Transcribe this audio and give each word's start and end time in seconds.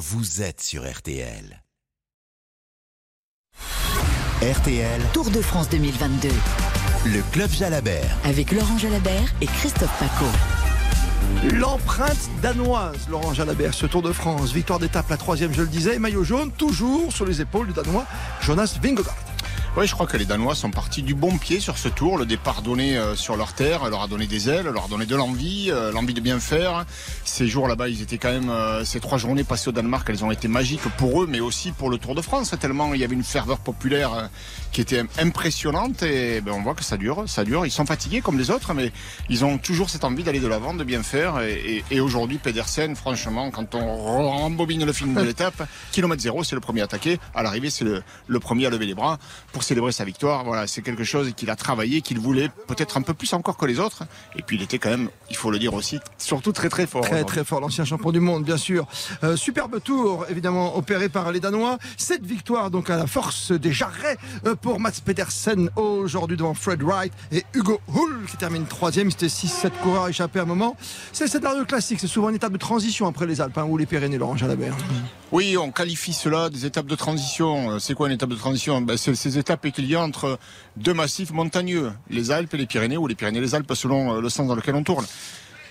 vous 0.00 0.40
êtes 0.40 0.62
sur 0.62 0.90
RTL. 0.90 1.62
RTL, 4.40 5.02
Tour 5.12 5.30
de 5.30 5.42
France 5.42 5.68
2022 5.68 6.30
le 7.06 7.22
club 7.32 7.50
Jalabert. 7.50 8.16
avec 8.24 8.52
Laurent 8.52 8.78
Jalabert 8.78 9.34
et 9.42 9.46
Christophe 9.46 9.92
Paco. 9.98 10.26
L'empreinte 11.54 12.30
danoise, 12.42 13.08
Laurent 13.10 13.34
Jalabert, 13.34 13.74
ce 13.74 13.84
Tour 13.84 14.00
de 14.00 14.12
France. 14.12 14.52
Victoire 14.52 14.78
d'étape, 14.78 15.08
la 15.10 15.18
troisième, 15.18 15.52
je 15.52 15.60
le 15.60 15.68
disais. 15.68 15.98
Maillot 15.98 16.24
jaune, 16.24 16.50
toujours 16.50 17.12
sur 17.12 17.26
les 17.26 17.42
épaules 17.42 17.68
du 17.68 17.72
Danois 17.74 18.06
Jonas 18.40 18.78
Vingegaard. 18.82 19.16
Oui, 19.76 19.86
je 19.86 19.94
crois 19.94 20.08
que 20.08 20.16
les 20.16 20.24
Danois 20.24 20.56
sont 20.56 20.72
partis 20.72 21.00
du 21.02 21.14
bon 21.14 21.38
pied 21.38 21.60
sur 21.60 21.78
ce 21.78 21.88
tour. 21.88 22.18
Le 22.18 22.26
départ 22.26 22.60
donné 22.60 22.98
euh, 22.98 23.14
sur 23.14 23.36
leur 23.36 23.52
terre 23.52 23.88
leur 23.88 24.02
a 24.02 24.08
donné 24.08 24.26
des 24.26 24.50
ailes, 24.50 24.66
leur 24.66 24.86
a 24.86 24.88
donné 24.88 25.06
de 25.06 25.14
l'envie, 25.14 25.68
euh, 25.70 25.92
l'envie 25.92 26.12
de 26.12 26.20
bien 26.20 26.40
faire. 26.40 26.84
Ces 27.24 27.46
jours 27.46 27.68
là-bas, 27.68 27.88
ils 27.88 28.02
étaient 28.02 28.18
quand 28.18 28.32
même, 28.32 28.50
euh, 28.50 28.84
ces 28.84 28.98
trois 28.98 29.16
journées 29.16 29.44
passées 29.44 29.68
au 29.68 29.72
Danemark, 29.72 30.06
elles 30.10 30.24
ont 30.24 30.32
été 30.32 30.48
magiques 30.48 30.82
pour 30.98 31.22
eux, 31.22 31.28
mais 31.30 31.38
aussi 31.38 31.70
pour 31.70 31.88
le 31.88 31.98
Tour 31.98 32.16
de 32.16 32.20
France. 32.20 32.52
Tellement 32.60 32.92
il 32.94 33.00
y 33.00 33.04
avait 33.04 33.14
une 33.14 33.22
ferveur 33.22 33.60
populaire 33.60 34.28
qui 34.72 34.80
était 34.80 35.04
impressionnante 35.20 36.02
et 36.02 36.40
ben, 36.40 36.50
on 36.52 36.62
voit 36.62 36.74
que 36.74 36.82
ça 36.84 36.96
dure, 36.96 37.22
ça 37.28 37.44
dure. 37.44 37.64
Ils 37.64 37.70
sont 37.70 37.86
fatigués 37.86 38.20
comme 38.22 38.38
les 38.38 38.50
autres, 38.50 38.74
mais 38.74 38.90
ils 39.28 39.44
ont 39.44 39.56
toujours 39.56 39.88
cette 39.88 40.02
envie 40.04 40.24
d'aller 40.24 40.40
de 40.40 40.48
l'avant, 40.48 40.74
de 40.74 40.82
bien 40.82 41.04
faire. 41.04 41.40
Et, 41.42 41.52
et- 41.90 41.96
et 41.96 42.00
aujourd'hui, 42.00 42.38
Pedersen, 42.38 42.96
franchement, 42.96 43.50
quand 43.52 43.76
on 43.76 43.96
rembobine 43.96 44.84
le 44.84 44.92
film 44.92 45.14
de 45.14 45.22
l'étape, 45.22 45.62
kilomètre 45.92 46.22
zéro, 46.22 46.42
c'est 46.42 46.56
le 46.56 46.60
premier 46.60 46.80
à 46.80 46.84
attaquer. 46.84 47.20
À 47.36 47.44
l'arrivée, 47.44 47.70
c'est 47.70 47.84
le, 47.84 48.02
le 48.26 48.40
premier 48.40 48.66
à 48.66 48.70
lever 48.70 48.86
les 48.86 48.94
bras 48.94 49.18
pour 49.52 49.59
célébrer 49.62 49.92
sa 49.92 50.04
victoire. 50.04 50.44
Voilà, 50.44 50.66
c'est 50.66 50.82
quelque 50.82 51.04
chose 51.04 51.32
qu'il 51.36 51.50
a 51.50 51.56
travaillé, 51.56 52.00
qu'il 52.00 52.18
voulait 52.18 52.50
peut-être 52.66 52.96
un 52.96 53.02
peu 53.02 53.14
plus 53.14 53.32
encore 53.32 53.56
que 53.56 53.66
les 53.66 53.78
autres. 53.78 54.04
Et 54.36 54.42
puis 54.42 54.56
il 54.56 54.62
était 54.62 54.78
quand 54.78 54.90
même, 54.90 55.08
il 55.30 55.36
faut 55.36 55.50
le 55.50 55.58
dire 55.58 55.74
aussi, 55.74 55.98
surtout 56.18 56.52
très 56.52 56.68
très 56.68 56.86
fort. 56.86 57.02
Très 57.02 57.24
très 57.24 57.44
fort, 57.44 57.60
l'ancien 57.60 57.84
champion 57.84 58.12
du 58.12 58.20
monde, 58.20 58.44
bien 58.44 58.56
sûr. 58.56 58.86
Euh, 59.24 59.36
superbe 59.36 59.80
tour, 59.82 60.26
évidemment, 60.28 60.76
opéré 60.76 61.08
par 61.08 61.32
les 61.32 61.40
Danois. 61.40 61.78
Cette 61.96 62.24
victoire, 62.24 62.70
donc, 62.70 62.90
à 62.90 62.96
la 62.96 63.06
force 63.06 63.52
des 63.52 63.72
jarrets 63.72 64.16
euh, 64.46 64.54
pour 64.54 64.80
Mats 64.80 64.92
Pedersen 65.04 65.70
aujourd'hui 65.76 66.36
devant 66.36 66.54
Fred 66.54 66.82
Wright 66.82 67.12
et 67.32 67.44
Hugo 67.54 67.80
Hull 67.88 68.26
qui 68.28 68.36
termine 68.36 68.66
troisième. 68.66 69.10
C'était 69.10 69.26
6-7 69.26 69.70
coureurs 69.82 70.08
échappés 70.08 70.38
à 70.38 70.42
un 70.42 70.46
moment. 70.46 70.76
C'est 71.12 71.24
le 71.24 71.30
scénario 71.30 71.64
classique, 71.64 72.00
c'est 72.00 72.06
souvent 72.06 72.28
une 72.28 72.36
étape 72.36 72.52
de 72.52 72.58
transition 72.58 73.06
après 73.06 73.26
les 73.26 73.40
Alpes 73.40 73.58
hein, 73.58 73.66
ou 73.68 73.76
les 73.76 73.86
Pyrénées, 73.86 74.18
Laurent 74.18 74.36
Jalabert. 74.36 74.76
Oui, 75.32 75.56
on 75.56 75.70
qualifie 75.70 76.12
cela 76.12 76.50
des 76.50 76.66
étapes 76.66 76.86
de 76.86 76.94
transition. 76.94 77.72
Euh, 77.72 77.78
C'est 77.78 77.94
quoi 77.94 78.08
une 78.08 78.14
étape 78.14 78.30
de 78.30 78.34
transition? 78.34 78.80
Ben, 78.80 78.96
C'est 78.96 79.14
ces 79.14 79.38
étapes 79.38 79.49
qu'il 79.56 79.86
y 79.86 79.94
a 79.94 80.00
entre 80.00 80.38
deux 80.76 80.94
massifs 80.94 81.32
montagneux, 81.32 81.92
les 82.08 82.30
Alpes 82.30 82.54
et 82.54 82.58
les 82.58 82.66
Pyrénées, 82.66 82.96
ou 82.96 83.06
les 83.06 83.14
Pyrénées 83.14 83.38
et 83.38 83.42
les 83.42 83.54
Alpes 83.54 83.72
selon 83.74 84.14
euh, 84.16 84.20
le 84.20 84.28
sens 84.28 84.46
dans 84.46 84.54
lequel 84.54 84.74
on 84.74 84.82
tourne. 84.82 85.06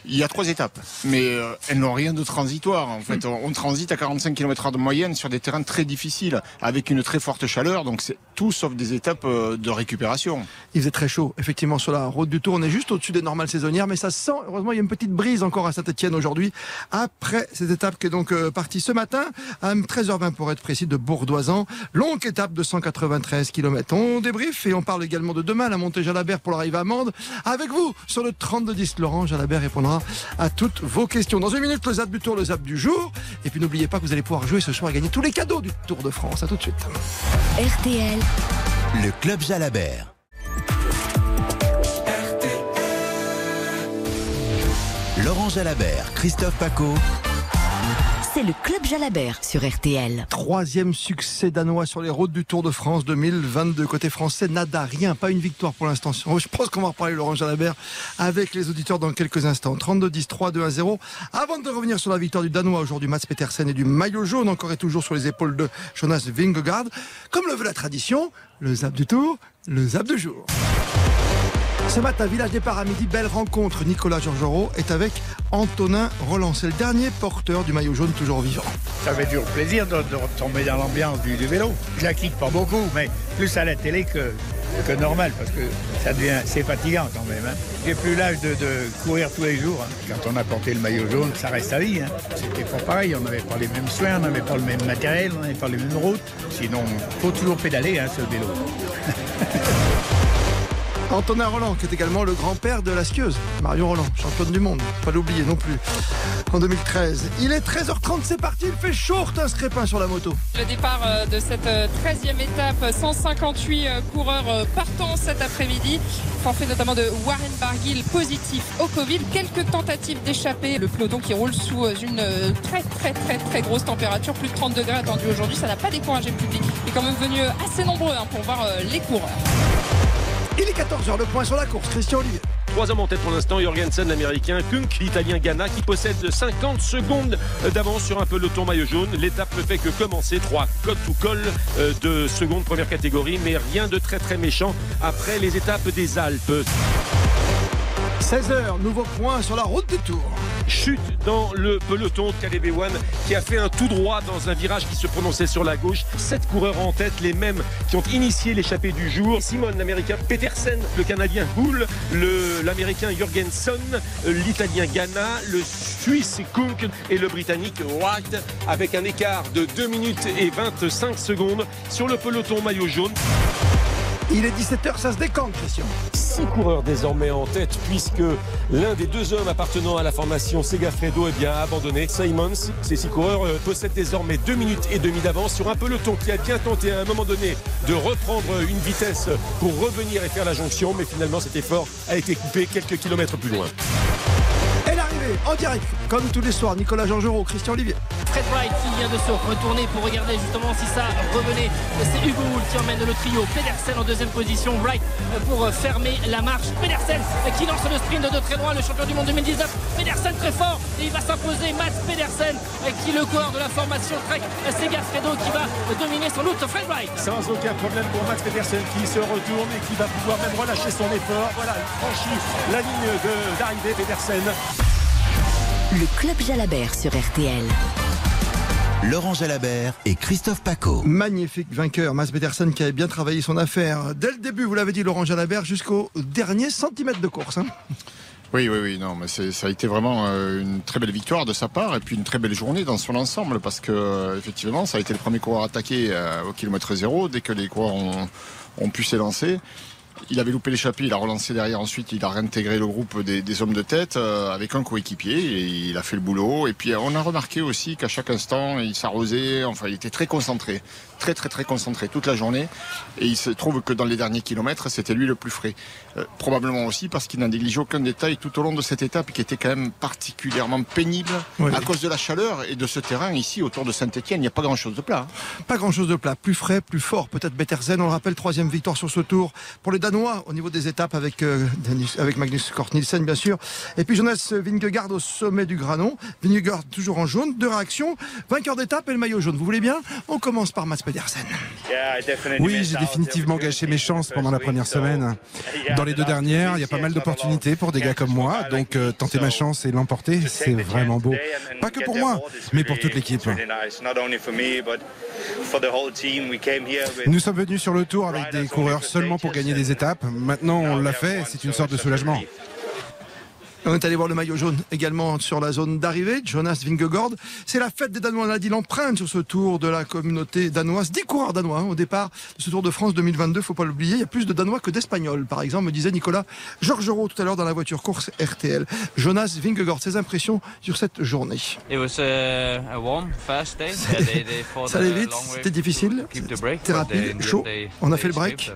Il 0.05 0.16
y 0.16 0.23
a 0.23 0.28
trois 0.28 0.47
étapes, 0.47 0.80
mais 1.03 1.23
euh, 1.23 1.53
elles 1.67 1.80
n'ont 1.80 1.94
rien 1.94 2.14
de 2.14 2.23
transitoire. 2.23 2.89
En 2.89 3.02
fait, 3.02 3.25
on, 3.25 3.45
on 3.45 3.52
transite 3.52 3.92
à 3.92 3.97
45 3.97 4.33
km/h 4.33 4.72
de 4.72 4.78
moyenne 4.78 5.16
sur 5.16 5.30
des 5.30 5.39
terrains 5.39 5.64
très 5.64 5.86
difficiles, 5.86 6.41
avec 6.61 6.89
une 6.89 7.03
très 7.03 7.19
forte 7.19 7.45
chaleur. 7.47 7.83
Donc 7.83 8.02
c'est 8.02 8.17
tout 8.36 8.52
sauf 8.52 8.73
des 8.75 8.94
étapes 8.94 9.25
euh, 9.25 9.58
de 9.58 9.69
récupération. 9.69 10.45
Il 10.73 10.81
faisait 10.81 10.91
très 10.91 11.08
chaud, 11.08 11.33
effectivement, 11.38 11.78
sur 11.78 11.91
la 11.91 12.06
route 12.06 12.30
du 12.30 12.39
Tour. 12.39 12.53
On 12.56 12.61
est 12.61 12.69
juste 12.69 12.91
au-dessus 12.91 13.11
des 13.11 13.22
normales 13.22 13.50
saisonnières, 13.50 13.88
mais 13.88 13.97
ça 13.97 14.11
sent, 14.11 14.31
heureusement, 14.47 14.72
il 14.72 14.75
y 14.75 14.80
a 14.80 14.81
une 14.81 14.88
petite 14.88 15.11
brise 15.11 15.44
encore 15.44 15.67
à 15.67 15.73
Saint-Etienne 15.73 16.16
aujourd'hui, 16.16 16.53
après 16.91 17.47
cette 17.53 17.69
étape 17.69 18.00
qui 18.00 18.08
est 18.08 18.09
donc 18.09 18.31
euh, 18.31 18.52
partie 18.52 18.80
ce 18.81 18.91
matin, 18.91 19.25
à 19.61 19.75
13h20 19.75 20.34
pour 20.34 20.52
être 20.52 20.61
précis, 20.61 20.88
de 20.88 20.95
Bourdoisan. 20.95 21.66
Longue 21.94 22.25
étape 22.25 22.53
de 22.53 22.63
193 22.63 23.52
km. 23.52 23.94
On 23.94 24.22
débrief 24.22 24.66
et 24.66 24.73
on 24.73 24.81
parle 24.81 25.03
également 25.03 25.34
de 25.34 25.41
demain, 25.41 25.69
la 25.69 25.78
montée 25.78 26.03
Jalabert 26.03 26.39
pour 26.39 26.53
l'arrivée 26.53 26.78
à 26.78 26.84
Mende. 26.84 27.11
Avec 27.45 27.69
vous, 27.69 27.94
sur 28.08 28.23
le 28.23 28.31
32-10, 28.31 29.00
Laurent 29.00 29.25
Jalabert 29.25 29.63
répondra 29.89 30.01
à 30.37 30.49
toutes 30.49 30.81
vos 30.81 31.07
questions. 31.07 31.39
Dans 31.39 31.49
une 31.49 31.61
minute, 31.61 31.85
le 31.85 31.93
zap 31.93 32.09
du 32.09 32.19
Tour, 32.19 32.35
le 32.35 32.45
zap 32.45 32.61
du 32.61 32.77
jour. 32.77 33.11
Et 33.45 33.49
puis 33.49 33.59
n'oubliez 33.59 33.87
pas 33.87 33.99
que 33.99 34.05
vous 34.05 34.13
allez 34.13 34.21
pouvoir 34.21 34.47
jouer 34.47 34.61
ce 34.61 34.73
soir 34.73 34.91
et 34.91 34.93
gagner 34.93 35.09
tous 35.09 35.21
les 35.21 35.31
cadeaux 35.31 35.61
du 35.61 35.71
Tour 35.87 35.97
de 35.97 36.09
France. 36.09 36.43
À 36.43 36.47
tout 36.47 36.55
de 36.55 36.61
suite. 36.61 36.75
RTL, 37.57 38.19
Le 39.03 39.11
club 39.21 39.41
Jalabert. 39.41 40.13
Laurent 45.23 45.49
Jalabert, 45.49 46.13
Christophe 46.13 46.55
Paco. 46.55 46.94
C'est 48.34 48.44
le 48.44 48.53
Club 48.63 48.85
Jalabert 48.85 49.44
sur 49.44 49.67
RTL. 49.67 50.28
Troisième 50.29 50.94
succès 50.94 51.51
danois 51.51 51.85
sur 51.85 52.01
les 52.01 52.09
routes 52.09 52.31
du 52.31 52.45
Tour 52.45 52.63
de 52.63 52.69
France 52.69 53.06
2022. 53.06 53.88
Côté 53.88 54.09
français, 54.09 54.47
nada, 54.47 54.84
rien, 54.84 55.16
pas 55.16 55.31
une 55.31 55.40
victoire 55.40 55.73
pour 55.73 55.88
l'instant. 55.88 56.12
Je 56.12 56.47
pense 56.47 56.69
qu'on 56.69 56.81
va 56.81 56.90
reparler 56.90 57.16
Laurent 57.16 57.35
Jalabert 57.35 57.75
avec 58.17 58.53
les 58.53 58.69
auditeurs 58.69 59.00
dans 59.00 59.13
quelques 59.13 59.45
instants. 59.45 59.75
32-10, 59.75 60.28
3-2-1-0. 60.28 61.00
Avant 61.34 61.59
de 61.59 61.69
revenir 61.69 62.00
sur 62.00 62.12
la 62.12 62.17
victoire 62.17 62.44
du 62.44 62.50
Danois 62.50 62.81
aujourd'hui, 62.81 63.07
Mats 63.07 63.19
Petersen 63.28 63.69
et 63.69 63.73
du 63.73 63.85
maillot 63.85 64.25
jaune, 64.25 64.50
encore 64.50 64.72
et 64.72 64.78
toujours 64.78 65.03
sur 65.03 65.16
les 65.16 65.28
épaules 65.28 65.56
de 65.56 65.69
Jonas 65.96 66.28
Vingegaard. 66.28 66.85
Comme 67.31 67.46
le 67.47 67.56
veut 67.56 67.66
la 67.66 67.73
tradition, 67.73 68.31
le 68.59 68.75
zap 68.75 68.94
du 68.94 69.06
Tour, 69.06 69.38
le 69.67 69.88
zap 69.88 70.07
du 70.07 70.17
jour. 70.17 70.46
Ce 71.89 72.00
matin, 72.00 72.27
village 72.27 72.51
départ 72.51 72.77
à 72.77 72.85
midi, 72.85 73.07
belle 73.07 73.25
rencontre. 73.27 73.83
Nicolas 73.83 74.19
Georgerot 74.19 74.69
est 74.77 74.91
avec 74.91 75.11
Antonin 75.51 76.09
Roland. 76.29 76.53
C'est 76.53 76.67
le 76.67 76.73
dernier 76.73 77.09
porteur 77.19 77.63
du 77.63 77.73
maillot 77.73 77.95
jaune 77.95 78.11
toujours 78.11 78.41
vivant. 78.41 78.63
Ça 79.03 79.13
fait 79.13 79.25
toujours 79.25 79.44
plaisir 79.45 79.88
de, 79.88 79.95
de 80.03 80.16
retomber 80.16 80.63
dans 80.63 80.78
l'ambiance 80.78 81.19
du, 81.23 81.35
du 81.35 81.47
vélo. 81.47 81.73
Je 81.97 82.03
la 82.03 82.13
quitte 82.13 82.35
pas 82.35 82.49
beaucoup, 82.49 82.83
mais 82.94 83.09
plus 83.38 83.57
à 83.57 83.66
la 83.66 83.75
télé 83.75 84.03
que, 84.03 84.31
que 84.88 84.91
normal, 84.94 85.31
parce 85.38 85.49
que 85.49 85.61
ça 86.03 86.13
devient, 86.13 86.39
c'est 86.45 86.61
fatigant 86.63 87.07
quand 87.13 87.25
même. 87.28 87.44
Hein. 87.47 87.57
J'ai 87.85 87.95
plus 87.95 88.16
l'âge 88.16 88.39
de, 88.41 88.49
de 88.49 88.88
courir 89.03 89.29
tous 89.35 89.44
les 89.44 89.57
jours. 89.57 89.83
hein. 89.83 89.91
Quand 90.23 90.29
on 90.31 90.35
a 90.38 90.44
porté 90.44 90.75
le 90.75 90.79
maillot 90.79 91.09
jaune, 91.09 91.31
ça 91.35 91.49
reste 91.49 91.73
à 91.73 91.79
vie. 91.79 92.01
Hein. 92.01 92.07
C'était 92.35 92.66
pas 92.69 92.78
pareil, 92.83 93.16
on 93.16 93.22
n'avait 93.22 93.39
pas 93.39 93.57
les 93.57 93.67
mêmes 93.67 93.88
soins, 93.89 94.17
on 94.17 94.19
n'avait 94.19 94.41
pas 94.41 94.55
le 94.55 94.63
même 94.63 94.83
matériel, 94.85 95.31
on 95.35 95.41
n'avait 95.41 95.53
pas 95.55 95.67
les 95.67 95.78
mêmes 95.78 95.97
routes. 95.97 96.22
Sinon, 96.51 96.83
faut 97.19 97.31
toujours 97.31 97.57
pédaler, 97.57 97.97
hein, 97.97 98.05
ce 98.16 98.22
vélo. 98.22 98.45
Antonin 101.12 101.47
Roland, 101.47 101.75
qui 101.75 101.86
est 101.88 101.94
également 101.94 102.24
le 102.24 102.34
grand-père 102.34 102.84
de 102.84 102.92
la 102.92 103.03
skieuse, 103.03 103.36
Marion 103.64 103.90
Roland, 103.90 104.06
championne 104.16 104.52
du 104.52 104.59
monde, 104.59 104.81
pas 105.03 105.12
l'oublier 105.12 105.44
non 105.44 105.56
plus, 105.56 105.78
en 106.53 106.59
2013. 106.59 107.30
Il 107.42 107.52
est 107.52 107.66
13h30, 107.66 108.20
c'est 108.24 108.40
parti, 108.40 108.66
il 108.68 108.74
fait 108.74 108.94
chaud, 108.94 109.25
un 109.42 109.47
scrépin 109.47 109.86
sur 109.86 110.00
la 110.00 110.08
moto. 110.08 110.34
Le 110.58 110.66
départ 110.66 111.02
euh, 111.06 111.25
de 111.25 111.40
cette 111.40 111.66
euh, 111.66 111.88
13e 112.06 112.40
étape, 112.42 112.92
158 112.92 113.88
euh, 113.88 114.02
coureurs 114.14 114.47
euh, 114.50 114.66
partant 114.75 115.16
cet 115.16 115.42
après-midi. 115.42 116.00
Forfait 116.44 116.68
notamment 116.68 116.96
de 116.96 117.03
Warren 117.26 117.52
Barguil 117.59 118.02
positif 118.03 118.64
au 118.80 118.88
Covid. 118.88 119.20
Quelques 119.34 119.70
tentatives 119.72 120.22
d'échapper. 120.24 120.78
Le 120.78 120.88
peloton 120.88 121.20
qui 121.20 121.34
roule 121.34 121.53
sous 121.53 121.86
euh, 121.86 121.94
une 122.02 122.20
euh, 122.20 122.52
très 122.64 122.81
très 122.81 123.12
très 123.14 123.38
très 123.38 123.62
grosse 123.62 123.84
température. 123.84 124.34
Plus 124.36 124.47
de 124.47 124.53
30 124.53 124.74
degrés 124.74 124.94
attendus 124.97 125.26
aujourd'hui. 125.30 125.58
Ça 125.58 125.68
n'a 125.68 125.76
pas 125.76 125.90
découragé 125.90 126.30
le 126.30 126.38
public. 126.38 126.62
Il 126.86 126.90
est 126.90 126.94
quand 126.94 127.02
même 127.03 127.16
venu 127.16 127.41
euh, 127.41 127.50
assez 127.66 127.84
nombreux 127.84 128.14
hein, 128.14 128.26
pour 128.31 128.41
voir 128.44 128.62
euh, 128.64 128.80
les 128.90 129.00
coureurs. 129.00 129.28
Il 130.62 130.68
est 130.68 130.74
14h, 130.74 131.18
le 131.18 131.24
point 131.24 131.46
sur 131.46 131.56
la 131.56 131.66
course, 131.66 131.88
Christian 131.88 132.20
Olivier. 132.20 132.42
Trois 132.68 132.92
hommes 132.92 133.00
en 133.00 133.08
tête 133.08 133.20
pour 133.20 133.31
l'instant, 133.31 133.62
Jorgensen 133.62 134.09
l'américain, 134.09 134.59
Kunk 134.70 135.00
l'italien 135.00 135.38
Ghana 135.38 135.70
qui 135.70 135.81
possède 135.81 136.30
50 136.30 136.81
secondes 136.81 137.38
d'avance 137.74 138.03
sur 138.03 138.22
un 138.22 138.25
peloton 138.25 138.66
maillot 138.66 138.86
jaune. 138.86 139.08
L'étape 139.18 139.56
ne 139.56 139.62
fait 139.62 139.78
que 139.78 139.88
commencer, 139.88 140.40
trois 140.40 140.68
côte 140.84 140.97
ou 141.08 141.14
col 141.14 141.42
euh, 141.78 141.94
de 142.02 142.28
seconde 142.28 142.66
première 142.66 142.90
catégorie, 142.90 143.40
mais 143.46 143.56
rien 143.72 143.88
de 143.88 143.97
très 144.00 144.20
très 144.20 144.38
méchant 144.38 144.75
après 145.02 145.40
les 145.40 145.56
étapes 145.56 145.88
des 145.88 146.20
Alpes. 146.20 146.52
16h, 148.20 148.81
nouveau 148.81 149.03
point 149.18 149.41
sur 149.41 149.56
la 149.56 149.64
route 149.64 149.88
du 149.88 149.97
Tour. 150.00 150.22
Chute 150.69 151.00
dans 151.25 151.52
le 151.53 151.80
peloton 151.90 152.31
Caleb 152.41 152.66
Ewan 152.66 152.91
qui 153.28 153.35
a 153.35 153.41
fait 153.41 153.57
un 153.57 153.69
tout 153.69 153.88
droit 153.88 154.22
dans 154.22 154.50
un 154.50 154.53
virage 154.53 154.88
qui 154.88 154.96
se 154.96 155.07
prononçait 155.07 155.47
sur 155.47 155.63
la 155.63 155.78
gauche. 155.78 156.06
Sept 156.18 156.47
coureurs 156.47 156.80
en 156.80 156.94
tête, 156.94 157.13
les 157.22 157.34
mêmes 157.34 157.62
qui 157.90 157.96
ont 157.96 158.03
initié 158.13 158.53
l'échappée 158.53 158.91
du 158.91 159.09
jour. 159.09 159.41
Simon, 159.41 159.72
l'américain 159.78 160.16
Petersen, 160.28 160.79
le 160.97 161.03
canadien 161.03 161.46
Hull, 161.58 161.88
l'américain 162.63 163.09
Jorgensen, 163.18 163.79
l'italien 164.25 164.85
Ghana, 164.85 165.28
le 165.50 165.62
suisse 165.63 166.41
Kunk 166.53 166.88
et 167.09 167.18
le 167.18 167.28
britannique 167.28 167.81
White 168.02 168.38
avec 168.68 168.96
un 168.96 169.03
écart 169.03 169.44
de 169.53 169.66
2 169.66 169.88
minutes 169.88 170.28
et 170.38 170.49
25 170.49 171.17
secondes 171.17 171.66
sur 171.90 172.08
le 172.08 172.17
peloton 172.17 172.61
maillot 172.61 172.88
jaune. 172.88 173.14
Il 174.32 174.46
est 174.46 174.52
17h, 174.52 174.97
ça 174.97 175.11
se 175.11 175.17
décante, 175.17 175.53
Christian. 175.53 175.85
Six 176.40 176.46
coureurs 176.46 176.84
désormais 176.84 177.32
en 177.32 177.46
tête 177.46 177.78
puisque 177.90 178.24
l'un 178.72 178.94
des 178.94 179.08
deux 179.08 179.34
hommes 179.34 179.50
appartenant 179.50 179.97
à 179.97 180.03
la 180.03 180.14
formation 180.14 180.64
Segafredo 180.64 181.28
eh 181.28 181.34
bien, 181.34 181.52
abandonné. 181.52 182.08
Simons, 182.08 182.72
ces 182.82 182.96
six 182.96 183.09
coureurs 183.09 183.46
euh, 183.46 183.59
possèdent 183.66 183.94
désormais 183.94 184.38
deux 184.38 184.56
minutes 184.56 184.88
et 184.90 185.00
demie 185.00 185.20
d'avance 185.20 185.53
sur 185.53 185.68
un 185.68 185.76
peloton 185.76 186.16
qui 186.16 186.32
a 186.32 186.38
bien 186.38 186.58
tenté 186.58 186.94
à 186.94 187.02
un 187.02 187.03
moment 187.03 187.26
donné 187.26 187.58
de 187.90 187.94
reprendre 187.94 188.62
une 188.70 188.78
vitesse 188.78 189.28
pour 189.59 189.78
revenir 189.82 190.24
et 190.24 190.30
faire 190.30 190.46
la 190.46 190.53
jonction, 190.53 190.96
mais 190.97 191.03
finalement 191.03 191.41
cet 191.41 191.58
effort 191.58 191.86
a 192.08 192.16
été 192.16 192.36
coupé 192.36 192.68
quelques 192.68 192.97
kilomètres 192.97 193.38
plus 193.38 193.50
loin. 193.50 193.66
Et 194.91 194.96
l'arrivée 194.96 195.38
en 195.46 195.56
direct, 195.56 195.84
comme 196.08 196.24
tous 196.32 196.41
les 196.41 196.52
soirs, 196.52 196.76
Nicolas 196.76 197.06
Georgerot, 197.06 197.44
Christian 197.44 197.74
Olivier. 197.74 197.96
Fred 198.32 198.46
Wright 198.53 198.72
qui 198.82 198.90
vient 198.97 199.09
de 199.09 199.18
se 199.18 199.32
retourner 199.50 199.88
pour 199.94 200.03
regarder 200.03 200.34
justement 200.34 200.74
si 200.74 200.86
ça 200.86 201.06
revenait. 201.34 201.70
C'est 202.02 202.22
Hugo 202.28 202.41
Hull 202.53 202.62
qui 202.72 202.78
emmène 202.78 203.00
le 203.00 203.14
trio. 203.14 203.46
Pedersen 203.53 203.97
en 203.97 204.03
deuxième 204.03 204.30
position. 204.30 204.74
Wright 204.84 205.02
pour 205.47 205.68
fermer 205.70 206.18
la 206.28 206.41
marche. 206.41 206.70
Pedersen 206.82 207.22
qui 207.58 207.66
lance 207.66 207.82
le 207.90 207.97
sprint 207.97 208.32
de 208.34 208.40
très 208.40 208.58
loin, 208.58 208.74
le 208.74 208.82
champion 208.82 209.06
du 209.06 209.14
monde 209.14 209.26
2019. 209.26 209.70
Pedersen 209.97 210.36
très 210.38 210.52
fort 210.52 210.80
et 211.00 211.06
il 211.06 211.12
va 211.12 211.22
s'imposer. 211.22 211.74
Mats 211.74 211.97
Pedersen 212.08 212.56
qui 213.06 213.12
le 213.12 213.26
corps 213.26 213.52
de 213.52 213.59
la 213.59 213.70
formation 213.70 214.16
Trek. 214.30 214.41
C'est 214.70 214.90
Gaffredo 214.90 215.38
qui 215.38 215.50
va 215.50 215.66
dominer 215.97 216.30
sans 216.30 216.44
doute 216.44 216.62
Fred 216.66 216.86
Wright. 216.88 217.09
Sans 217.18 217.41
aucun 217.50 217.74
problème 217.82 218.06
pour 218.14 218.24
Max 218.30 218.41
Pedersen 218.41 218.82
qui 218.94 219.06
se 219.06 219.20
retourne 219.20 219.70
et 219.74 219.82
qui 219.86 219.96
va 219.97 220.06
pouvoir 220.06 220.38
même 220.38 220.53
relâcher 220.53 220.91
son 220.91 221.09
effort. 221.14 221.50
Voilà, 221.56 221.74
il 221.78 221.90
franchit 221.97 222.38
la 222.72 222.82
ligne 222.82 223.09
d'arrivée 223.58 223.94
Pedersen. 223.97 224.46
Le 225.91 226.06
club 226.20 226.36
Jalabert 226.46 226.94
sur 226.96 227.12
RTL. 227.12 227.64
Laurent 229.09 229.34
Jalabert 229.34 229.94
et 230.06 230.16
Christophe 230.16 230.62
Paco. 230.62 231.02
Magnifique 231.03 231.68
vainqueur, 231.72 232.14
Mas 232.14 232.32
Pedersen 232.32 232.74
qui 232.74 232.84
avait 232.84 232.91
bien 232.91 233.08
travaillé 233.08 233.41
son 233.41 233.58
affaire. 233.58 234.14
Dès 234.16 234.32
le 234.32 234.38
début, 234.38 234.66
vous 234.66 234.76
l'avez 234.76 234.91
dit, 234.91 235.03
Laurent 235.03 235.26
Jalabert, 235.26 235.66
jusqu'au 235.66 236.12
dernier 236.16 236.70
centimètre 236.70 237.20
de 237.22 237.28
course. 237.28 237.58
hein. 237.58 237.66
Oui, 238.53 238.68
oui, 238.68 238.80
oui, 238.82 238.97
non, 239.00 239.16
mais 239.16 239.28
c'est- 239.28 239.52
ça 239.52 239.68
a 239.68 239.70
été 239.70 239.86
vraiment 239.88 240.26
euh, 240.28 240.62
une 240.62 240.82
très 240.82 241.00
belle 241.00 241.12
victoire 241.12 241.46
de 241.46 241.53
sa 241.53 241.68
part 241.68 241.96
et 241.96 242.00
puis 242.00 242.16
une 242.16 242.24
très 242.24 242.40
belle 242.40 242.56
journée 242.56 242.84
dans 242.84 242.97
son 242.97 243.16
ensemble 243.16 243.59
parce 243.59 243.80
que 243.80 243.91
euh, 243.91 244.38
effectivement, 244.38 244.86
ça 244.88 244.97
a 244.97 245.02
été 245.02 245.14
le 245.14 245.20
premier 245.20 245.38
coureur 245.40 245.64
attaqué 245.64 246.08
euh, 246.12 246.44
au 246.50 246.53
kilomètre 246.53 246.96
zéro 246.96 247.30
dès 247.30 247.41
que 247.41 247.53
les 247.53 247.68
coureurs 247.68 247.94
ont, 247.94 248.28
ont 248.80 248.90
pu 248.90 249.03
s'élancer. 249.03 249.59
Il 250.29 250.39
avait 250.39 250.51
loupé 250.51 250.69
l'échappée, 250.71 251.05
il 251.05 251.13
a 251.13 251.17
relancé 251.17 251.53
derrière. 251.53 251.79
Ensuite, 251.79 252.11
il 252.11 252.23
a 252.23 252.29
réintégré 252.29 252.77
le 252.77 252.85
groupe 252.87 253.21
des, 253.23 253.41
des 253.41 253.61
hommes 253.61 253.73
de 253.73 253.81
tête 253.81 254.16
euh, 254.17 254.51
avec 254.51 254.75
un 254.75 254.83
coéquipier 254.83 255.33
et 255.37 255.66
il 255.66 255.97
a 255.97 256.03
fait 256.03 256.15
le 256.15 256.21
boulot. 256.21 256.67
Et 256.67 256.74
puis, 256.74 256.91
euh, 256.93 257.00
on 257.00 257.15
a 257.15 257.21
remarqué 257.21 257.62
aussi 257.62 257.95
qu'à 257.98 258.07
chaque 258.07 258.29
instant, 258.29 258.79
il 258.79 258.95
s'arrosait. 258.95 259.63
Enfin, 259.63 259.88
il 259.88 259.93
était 259.95 260.10
très 260.10 260.27
concentré, 260.27 260.81
très, 261.19 261.33
très, 261.33 261.50
très 261.50 261.63
concentré 261.63 262.07
toute 262.10 262.27
la 262.27 262.36
journée. 262.36 262.67
Et 263.19 263.25
il 263.25 263.38
se 263.38 263.50
trouve 263.50 263.81
que 263.81 263.93
dans 263.93 264.05
les 264.05 264.17
derniers 264.17 264.41
kilomètres, 264.41 264.89
c'était 264.89 265.13
lui 265.13 265.25
le 265.25 265.36
plus 265.36 265.51
frais. 265.51 265.74
Euh, 266.17 266.25
probablement 266.38 266.86
aussi 266.86 267.07
parce 267.10 267.27
qu'il 267.27 267.39
n'a 267.39 267.48
négligé 267.48 267.79
aucun 267.79 268.00
détail 268.00 268.38
tout 268.38 268.57
au 268.60 268.63
long 268.63 268.74
de 268.74 268.81
cette 268.81 269.01
étape 269.01 269.31
qui 269.31 269.41
était 269.41 269.57
quand 269.57 269.69
même 269.69 269.91
particulièrement 269.91 270.83
pénible 270.83 271.31
Oui. 271.60 271.71
à 271.75 271.81
cause 271.81 272.01
de 272.01 272.07
la 272.10 272.17
chaleur 272.17 272.63
et 272.69 272.75
de 272.75 272.88
ce 272.88 273.00
terrain 273.00 273.31
ici 273.33 273.62
autour 273.62 273.86
de 273.86 273.91
Saint-Etienne. 273.91 274.39
Il 274.39 274.41
n'y 274.41 274.48
a 274.48 274.51
pas 274.51 274.62
grand-chose 274.62 274.95
de 274.95 275.01
plat. 275.01 275.27
hein. 275.29 275.63
Pas 275.67 275.77
grand 275.77 275.91
chose 275.91 276.07
de 276.07 276.15
plat, 276.15 276.36
plus 276.36 276.53
frais, 276.55 276.81
plus 276.81 277.00
fort. 277.00 277.29
Peut-être 277.29 277.53
Betterzen, 277.53 278.01
on 278.01 278.05
le 278.05 278.12
rappelle, 278.12 278.36
troisième 278.36 278.69
victoire 278.69 278.98
sur 278.98 279.10
ce 279.10 279.19
tour 279.21 279.51
pour 279.83 279.91
les 279.91 280.00
Danois 280.10 280.44
au 280.48 280.53
niveau 280.53 280.72
des 280.72 280.88
étapes 280.88 281.13
avec, 281.13 281.44
euh, 281.44 281.67
avec 282.17 282.38
Magnus 282.38 282.72
Kort 282.72 282.89
Nielsen, 282.94 283.24
bien 283.25 283.36
sûr. 283.36 283.60
Et 283.96 284.03
puis 284.03 284.15
Jonas 284.15 284.51
Vingegaard 284.51 285.12
au 285.12 285.20
sommet 285.20 285.67
du 285.67 285.75
Granon. 285.75 286.17
Vingegaard 286.41 286.84
toujours 286.86 287.20
en 287.20 287.27
jaune, 287.27 287.53
deux 287.56 287.67
réactions. 287.67 288.15
Vainqueur 288.50 288.75
d'étape 288.75 289.08
et 289.08 289.12
le 289.12 289.20
maillot 289.20 289.39
jaune. 289.39 289.56
Vous 289.56 289.65
voulez 289.65 289.82
bien? 289.82 289.98
On 290.27 290.39
commence 290.39 290.72
par 290.72 290.88
Mats 290.88 290.98
Pedersen. 291.06 291.44
Oui, 292.60 292.84
j'ai 292.84 292.98
définitivement 292.98 293.58
gâché 293.58 293.86
mes 293.86 294.00
chances 294.00 294.32
pendant 294.32 294.50
la 294.50 294.58
première 294.58 294.88
semaine. 294.88 295.36
Dans 295.96 296.03
les 296.03 296.15
deux 296.15 296.25
dernières, 296.25 296.77
il 296.77 296.82
y 296.82 296.84
a 296.84 296.88
pas 296.88 296.98
mal 296.98 297.13
d'opportunités 297.13 297.75
pour 297.75 297.91
des 297.91 298.01
gars 298.01 298.15
comme 298.15 298.32
moi, 298.32 298.63
donc 298.72 298.96
euh, 298.96 299.12
tenter 299.12 299.39
ma 299.39 299.51
chance 299.51 299.86
et 299.86 299.91
l'emporter, 299.91 300.39
c'est 300.48 300.74
vraiment 300.74 301.20
beau. 301.20 301.36
Pas 301.82 301.91
que 301.91 302.03
pour 302.03 302.17
moi, 302.17 302.41
mais 302.74 302.84
pour 302.84 302.98
toute 302.98 303.13
l'équipe. 303.13 303.48
Nous 307.27 307.39
sommes 307.39 307.55
venus 307.55 307.82
sur 307.82 307.94
le 307.94 308.05
tour 308.05 308.27
avec 308.27 308.51
des 308.51 308.65
coureurs 308.67 309.03
seulement 309.03 309.38
pour 309.38 309.51
gagner 309.51 309.74
des 309.74 309.91
étapes. 309.91 309.99
Maintenant, 310.31 310.79
on 310.79 310.98
l'a 310.98 311.13
fait, 311.13 311.43
c'est 311.48 311.63
une 311.63 311.74
sorte 311.74 311.91
de 311.91 311.98
soulagement. 311.98 312.39
On 313.86 313.96
est 313.96 314.05
allé 314.05 314.15
voir 314.15 314.27
le 314.27 314.36
maillot 314.36 314.57
jaune 314.57 314.77
également 314.91 315.39
sur 315.39 315.60
la 315.60 315.72
zone 315.72 316.00
d'arrivée, 316.00 316.41
Jonas 316.43 316.84
Vingegaard. 316.86 317.29
C'est 317.65 317.79
la 317.79 317.89
fête 317.89 318.12
des 318.12 318.19
Danois, 318.19 318.46
on 318.46 318.50
a 318.50 318.60
dit 318.60 318.69
l'empreinte 318.69 319.17
sur 319.17 319.27
ce 319.27 319.39
tour 319.39 319.79
de 319.79 319.88
la 319.88 320.03
communauté 320.03 320.69
danoise. 320.69 321.12
10 321.12 321.22
coureurs 321.24 321.53
danois 321.53 321.79
hein, 321.79 321.88
au 321.89 321.96
départ 321.96 322.29
de 322.57 322.62
ce 322.62 322.69
Tour 322.69 322.81
de 322.81 322.91
France 322.91 323.13
2022, 323.13 323.62
faut 323.62 323.74
pas 323.74 323.86
l'oublier. 323.86 324.15
Il 324.15 324.19
y 324.19 324.24
a 324.24 324.27
plus 324.27 324.46
de 324.46 324.53
Danois 324.53 324.79
que 324.79 324.91
d'Espagnols, 324.91 325.46
par 325.46 325.62
exemple, 325.62 325.86
me 325.86 325.91
disait 325.91 326.12
Nicolas 326.12 326.43
Georgerot 326.81 327.29
tout 327.29 327.41
à 327.41 327.45
l'heure 327.45 327.55
dans 327.55 327.63
la 327.63 327.74
voiture 327.74 328.03
course 328.03 328.31
RTL. 328.39 328.86
Jonas 329.15 329.57
Vingegaard, 329.62 330.01
ses 330.03 330.17
impressions 330.17 330.62
sur 330.81 330.98
cette 330.98 331.24
journée? 331.24 331.60
Ça 334.88 335.00
allait 335.00 335.13
vite, 335.13 335.31
c'était 335.34 335.72
difficile, 335.72 336.27
c'était 336.31 336.93
rapide, 336.93 337.41
chaud. 337.41 337.63
On 338.01 338.12
a 338.12 338.17
fait 338.17 338.27
le 338.27 338.34
break. 338.34 338.72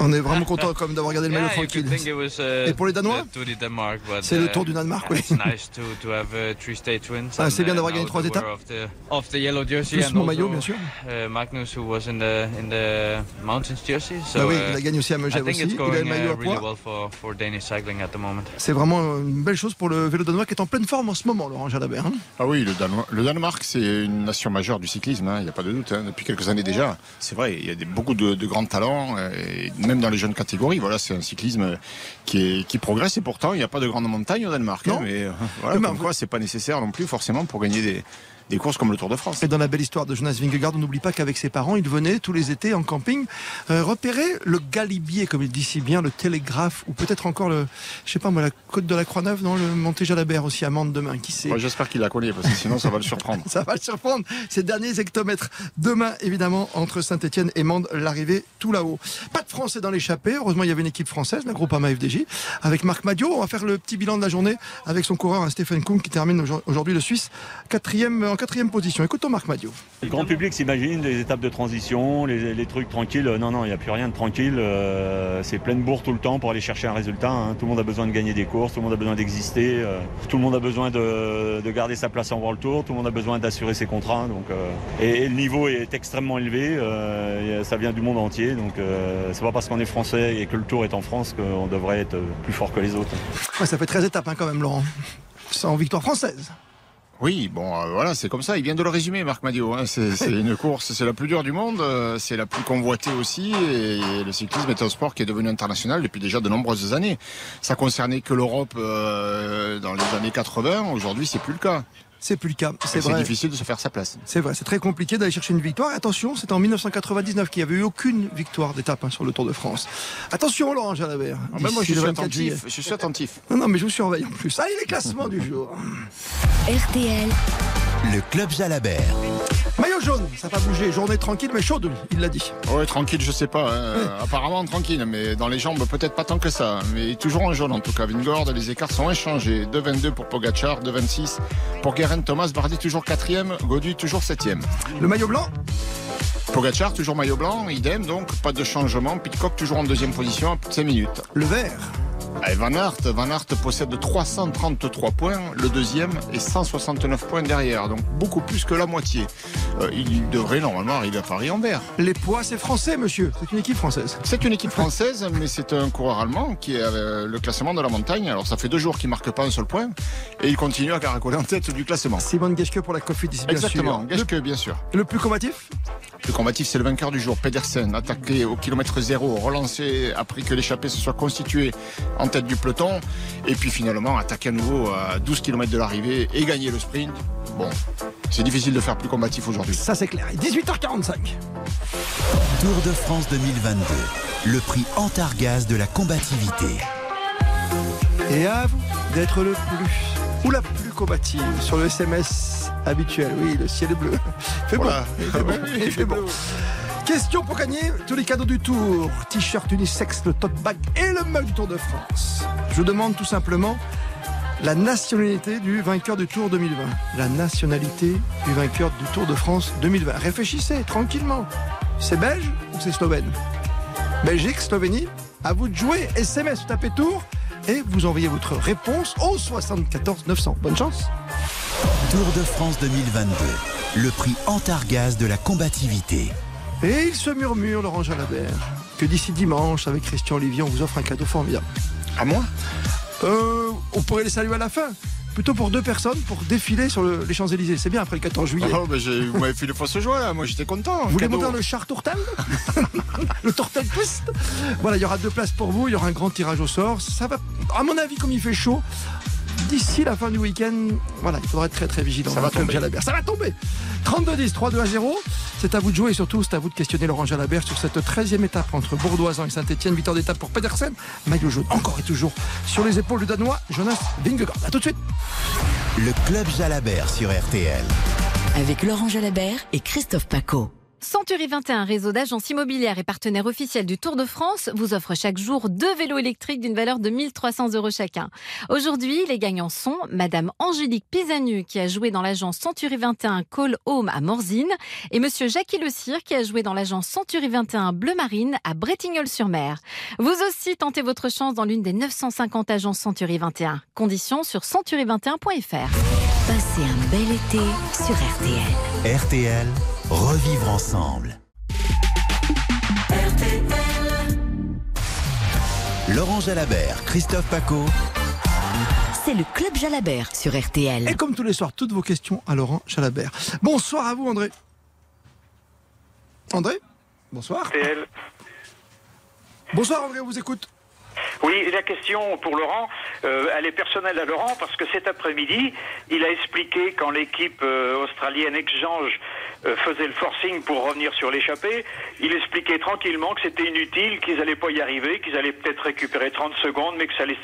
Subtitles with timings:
[0.00, 1.86] On est vraiment content comme d'avoir gardé le maillot tranquille.
[2.66, 3.24] Et pour les Danois
[4.22, 5.20] C'est le Tour du Danemark, oui.
[7.38, 8.44] Ah, c'est bien d'avoir gagné trois étapes.
[9.82, 10.74] Plus mon maillot, bien sûr.
[11.30, 14.16] Magnus, who was in the in the mountains jersey.
[14.26, 15.62] So, Ah oui, uh, il a gagné aussi à I Megève aussi.
[15.62, 16.62] it's Il a going le maillot uh, à really poids.
[16.62, 18.42] well for, for Danish cycling at the moment.
[18.56, 21.14] C'est vraiment une belle chose pour le vélo danois qui est en pleine forme en
[21.14, 22.06] ce moment, Laurent Jalabert.
[22.06, 22.12] hein.
[22.38, 25.62] Ah oui, le, Danemark, c'est une nation majeure du cyclisme, hein, il n'y a pas
[25.62, 25.92] de doute.
[25.92, 28.61] hein, depuis quelques années déjà, c'est vrai, il y a des- beaucoup de, de grands
[28.66, 30.78] talents, euh, et même dans les jeunes catégories.
[30.78, 31.78] Voilà, c'est un cyclisme
[32.24, 34.86] qui, est, qui progresse et pourtant, il n'y a pas de grandes montagnes au Danemark.
[34.86, 34.98] Non.
[34.98, 35.32] hein, mais euh,
[35.62, 38.04] voilà, Mais comme quoi, c'est pas nécessaire non plus forcément pour gagner des,
[38.52, 39.42] des courses comme le Tour de France.
[39.42, 41.88] Et dans la belle histoire de Jonas Vingegaard, on n'oublie pas qu'avec ses parents, il
[41.88, 43.24] venait tous les étés en camping
[43.70, 47.66] euh, repérer le galibier, comme il dit si bien, le télégraphe, ou peut-être encore le,
[48.04, 50.70] je sais pas moi, la côte de la Croix-Neuve, non, le Monté Jalabert aussi à
[50.70, 53.42] Mende demain, qui sait J'espère qu'il la connaît parce que sinon, ça va le surprendre.
[53.46, 54.22] Ça va le surprendre.
[54.50, 55.48] Ces derniers hectomètres.
[55.78, 58.98] Demain, évidemment, entre Saint-Etienne et Mende, l'arrivée tout là-haut.
[59.32, 60.34] Pas de Français dans l'échappée.
[60.36, 62.24] Heureusement, il y avait une équipe française, la Groupama FDJ,
[62.60, 63.28] avec Marc Madio.
[63.34, 66.02] On va faire le petit bilan de la journée avec son coureur, hein, Stéphane Kuhn,
[66.02, 67.30] qui termine aujourd- aujourd'hui le Suisse
[67.70, 69.04] quatrième, en quatrième position.
[69.04, 69.70] Écoutons Marc Madio.
[70.02, 73.22] Le grand public s'imagine les étapes de transition, les, les trucs tranquilles.
[73.38, 74.56] Non, non, il n'y a plus rien de tranquille.
[74.58, 77.30] Euh, c'est pleine bourre tout le temps pour aller chercher un résultat.
[77.30, 77.54] hein.
[77.56, 79.76] Tout le monde a besoin de gagner des courses, tout le monde a besoin d'exister,
[79.78, 82.94] euh, tout le monde a besoin de, de garder sa place en World Tour, tout
[82.94, 84.26] le monde a besoin d'assurer ses contrats.
[84.26, 86.66] Donc, euh, et, et le niveau est extrêmement élevé.
[86.76, 88.56] euh, ça vient du monde entier.
[88.56, 88.72] Donc,
[89.32, 92.00] c'est pas parce qu'on est français et que le Tour est en France qu'on devrait
[92.00, 93.12] être plus fort que les autres.
[93.60, 94.82] Ouais, ça fait 13 étapes hein, quand même, Laurent.
[95.52, 96.50] Sans victoire française.
[97.22, 98.58] Oui, bon, euh, voilà, c'est comme ça.
[98.58, 99.74] Il vient de le résumer, Marc Madio.
[99.74, 99.82] hein.
[99.86, 103.52] C'est une course, c'est la plus dure du monde, euh, c'est la plus convoitée aussi.
[103.52, 107.18] Et le cyclisme est un sport qui est devenu international depuis déjà de nombreuses années.
[107.60, 110.90] Ça concernait que l'Europe euh, dans les années 80.
[110.92, 111.84] Aujourd'hui, c'est plus le cas.
[112.24, 114.16] C'est plus le cas, c'est difficile de se faire sa place.
[114.24, 115.90] C'est vrai, c'est très compliqué d'aller chercher une victoire.
[115.90, 119.32] Et attention, c'est en 1999 qu'il n'y avait eu aucune victoire d'étape hein, sur le
[119.32, 119.88] Tour de France.
[120.30, 121.36] Attention, Laurent Jalabert.
[121.52, 122.52] Ah, même moi, je suis 24 juillet.
[122.52, 122.72] attentif.
[122.72, 123.40] Je suis attentif.
[123.50, 124.56] Non, non, mais je vous surveille en plus.
[124.60, 125.72] Allez, les classements du jour.
[126.68, 127.28] RTL,
[128.12, 129.02] Le Club Jalabert.
[129.78, 130.92] Maillot jaune, ça n'a pas bougé.
[130.92, 132.52] Journée tranquille, mais chaude, il l'a dit.
[132.70, 133.72] Ouais, tranquille, je sais pas.
[133.72, 133.94] hein.
[134.22, 136.80] Apparemment tranquille, mais dans les jambes peut-être pas tant que ça.
[136.94, 138.06] Mais toujours en jaune en tout cas.
[138.06, 139.66] Vingord, les écarts sont inchangés.
[139.66, 141.38] 2,22 pour Pogacar, 2,26
[141.82, 142.48] pour Guerin Thomas.
[142.54, 144.60] Bardi toujours quatrième, Godu toujours septième.
[145.00, 145.48] Le maillot blanc,
[146.52, 149.16] Pogacar toujours maillot blanc, idem donc pas de changement.
[149.18, 151.22] Pitcock toujours en deuxième position à plus de 5 minutes.
[151.34, 151.78] le vert.
[152.56, 158.40] Van Aert, Van Aert possède 333 points, le deuxième est 169 points derrière, donc beaucoup
[158.40, 159.26] plus que la moitié.
[159.80, 161.80] Euh, il devrait normalement arriver à Paris en vert.
[161.98, 163.32] Les poids, c'est français, monsieur.
[163.40, 164.18] C'est une équipe française.
[164.22, 167.80] C'est une équipe française, mais c'est un coureur allemand qui est euh, le classement de
[167.80, 168.28] la montagne.
[168.28, 169.90] Alors ça fait deux jours qu'il marque pas un seul point
[170.42, 172.20] et il continue à caracoler en tête du classement.
[172.20, 174.04] Simone Geschke pour la Coffee Exactement.
[174.08, 174.76] Geschke, bien sûr.
[174.92, 175.70] Le plus combatif
[176.26, 180.54] Le combatif, c'est le vainqueur du jour, Pedersen, attaqué au kilomètre zéro, relancé après que
[180.54, 181.72] l'échappée se soit constituée
[182.22, 183.00] en tête du peloton,
[183.46, 187.12] et puis finalement attaqué à nouveau à 12 km de l'arrivée et gagner le sprint.
[187.58, 187.68] Bon,
[188.30, 189.74] c'est difficile de faire plus combatif aujourd'hui.
[189.74, 190.26] Ça c'est clair.
[190.40, 191.14] 18h45.
[192.60, 193.82] Tour de France 2022.
[194.46, 196.78] Le prix Antargaz de la combativité.
[198.30, 198.78] Et à vous
[199.14, 203.32] d'être le plus ou la plus combative sur le SMS habituel.
[203.40, 204.12] Oui, le ciel est bleu.
[204.68, 205.04] Fait Voilà.
[205.76, 206.24] Il fait beau.
[207.06, 209.10] Question pour gagner tous les cadeaux du tour.
[209.28, 212.44] T-shirt unisex, le tote bag et le mug du Tour de France.
[212.70, 213.76] Je vous demande tout simplement
[214.62, 216.76] la nationalité du vainqueur du Tour 2020.
[217.18, 218.16] La nationalité
[218.46, 220.12] du vainqueur du Tour de France 2020.
[220.12, 221.44] Réfléchissez tranquillement.
[221.98, 223.30] C'est belge ou c'est slovène?
[224.24, 225.08] Belgique, Slovénie,
[225.42, 226.08] à vous de jouer.
[226.14, 227.24] SMS, tapez Tour
[227.66, 230.56] et vous envoyez votre réponse au 74 900.
[230.62, 231.04] Bonne chance.
[232.12, 233.34] Tour de France 2022.
[233.96, 236.30] Le prix Antargaz de la combativité.
[236.82, 238.50] Et il se murmure, Laurent Jalabert,
[238.98, 241.64] que d'ici dimanche, avec Christian Olivier, on vous offre un cadeau formidable.
[242.18, 242.42] À moi?
[243.24, 244.88] Euh, On pourrait les saluer à la fin.
[245.34, 247.78] Plutôt pour deux personnes pour défiler sur le- les Champs-Élysées.
[247.78, 248.66] C'est bien après le 14 juillet.
[248.74, 248.98] Oh, ben,
[249.32, 251.04] Vous m'avez fait le fausse joie moi j'étais content.
[251.04, 252.16] Vous voulez monter dans le char tourtel
[253.42, 254.24] Le tourtel twist
[254.82, 256.66] Voilà, il y aura deux places pour vous, il y aura un grand tirage au
[256.66, 257.00] sort.
[257.00, 257.38] Ça va,
[257.74, 258.82] à mon avis, comme il fait chaud,
[259.70, 260.88] d'ici la fin du week-end,
[261.22, 262.30] voilà, il faudra être très très vigilant.
[262.32, 262.78] Ça va tomber.
[263.00, 263.54] Ça va tomber
[264.04, 265.18] 32-10, 3-2 à 0.
[265.62, 267.78] C'est à vous de jouer et surtout, c'est à vous de questionner Laurent Jalabert sur
[267.78, 269.94] cette 13e étape entre Bourdoisan et Saint-Etienne.
[269.94, 270.92] Victoire d'étape pour Pedersen.
[271.28, 272.32] Maillot jaune, encore et toujours,
[272.66, 274.56] sur les épaules du Danois, Jonas Vingegaard.
[274.66, 274.96] A tout de suite.
[275.98, 277.84] Le Club Jalabert sur RTL.
[278.56, 280.72] Avec Laurent Jalabert et Christophe Paco.
[281.02, 285.36] Century 21, réseau d'agences immobilières et partenaire officiel du Tour de France, vous offre chaque
[285.36, 288.30] jour deux vélos électriques d'une valeur de 1300 euros chacun.
[288.68, 293.76] Aujourd'hui, les gagnants sont Madame Angélique Pisanu, qui a joué dans l'agence Century 21 Call
[293.84, 294.70] Home à Morzine,
[295.10, 298.74] et Monsieur Jackie Le Cire, qui a joué dans l'agence Century 21 Bleu Marine à
[298.74, 299.78] Bretignolles-sur-Mer.
[300.20, 303.82] Vous aussi tentez votre chance dans l'une des 950 agences Century 21.
[303.94, 305.88] Conditions sur century21.fr.
[306.46, 307.58] Passez un bel été
[307.92, 309.16] sur RTL.
[309.16, 309.66] RTL,
[310.12, 311.38] revivre ensemble.
[316.14, 317.84] Laurent Jalabert, Christophe Paco.
[319.24, 321.08] C'est le Club Jalabert sur RTL.
[321.08, 323.30] Et comme tous les soirs, toutes vos questions à Laurent Jalabert.
[323.62, 324.50] Bonsoir à vous, André.
[326.52, 326.78] André
[327.32, 327.70] Bonsoir.
[329.72, 330.68] Bonsoir, André, on vous écoute.
[331.42, 332.88] Oui, la question pour Laurent,
[333.24, 335.72] euh, elle est personnelle à Laurent parce que cet après-midi,
[336.10, 339.18] il a expliqué quand l'équipe euh, australienne Exchange
[339.66, 341.84] euh, faisait le forcing pour revenir sur l'échappée,
[342.20, 346.30] il expliquait tranquillement que c'était inutile, qu'ils n'allaient pas y arriver, qu'ils allaient peut-être récupérer
[346.30, 347.36] 30 secondes, mais que ça allait...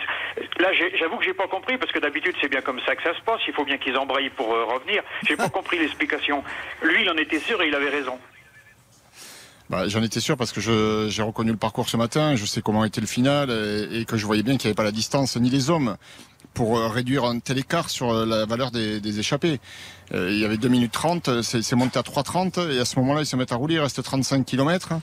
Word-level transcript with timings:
Là, 0.58 0.68
j'avoue 0.94 1.18
que 1.18 1.24
j'ai 1.24 1.34
pas 1.34 1.48
compris 1.48 1.78
parce 1.78 1.92
que 1.92 1.98
d'habitude 1.98 2.34
c'est 2.40 2.48
bien 2.48 2.60
comme 2.62 2.80
ça 2.86 2.94
que 2.94 3.02
ça 3.02 3.14
se 3.14 3.20
passe. 3.22 3.40
Il 3.46 3.54
faut 3.54 3.64
bien 3.64 3.78
qu'ils 3.78 3.96
embrayent 3.96 4.30
pour 4.30 4.48
revenir. 4.48 5.02
J'ai 5.26 5.36
pas 5.36 5.48
compris 5.58 5.78
l'explication. 5.78 6.44
Lui, 6.82 7.02
il 7.02 7.10
en 7.10 7.16
était 7.16 7.38
sûr 7.38 7.60
et 7.62 7.68
il 7.68 7.74
avait 7.74 7.90
raison. 7.90 8.18
Bah, 9.70 9.86
J'en 9.86 10.02
étais 10.02 10.20
sûr 10.20 10.36
parce 10.36 10.52
que 10.52 10.60
j'ai 11.10 11.22
reconnu 11.22 11.50
le 11.50 11.56
parcours 11.56 11.88
ce 11.88 11.96
matin, 11.96 12.36
je 12.36 12.46
sais 12.46 12.62
comment 12.62 12.84
était 12.84 13.00
le 13.00 13.06
final 13.06 13.50
et, 13.50 14.04
que 14.06 14.16
je 14.16 14.24
voyais 14.24 14.42
bien 14.42 14.56
qu'il 14.56 14.68
n'y 14.68 14.70
avait 14.70 14.76
pas 14.76 14.84
la 14.84 14.92
distance 14.92 15.36
ni 15.36 15.50
les 15.50 15.68
hommes 15.68 15.96
pour 16.54 16.78
euh, 16.78 16.88
réduire 16.88 17.24
un 17.24 17.38
tel 17.38 17.58
écart 17.58 17.90
sur 17.90 18.10
euh, 18.10 18.26
la 18.26 18.46
valeur 18.46 18.70
des, 18.70 19.00
des 19.00 19.18
échappés. 19.20 19.60
Euh, 20.12 20.30
il 20.32 20.38
y 20.38 20.44
avait 20.44 20.56
2 20.56 20.68
minutes 20.68 20.92
30, 20.92 21.42
c'est 21.42 21.62
c'est 21.62 21.76
monté 21.76 21.98
à 21.98 22.02
3,30 22.02 22.70
et 22.70 22.80
à 22.80 22.84
ce 22.84 22.98
moment-là 22.98 23.20
ils 23.20 23.26
se 23.26 23.36
mettent 23.36 23.52
à 23.52 23.56
rouler, 23.56 23.74
il 23.74 23.80
reste 23.80 24.02
35 24.02 24.44
km. 24.44 24.94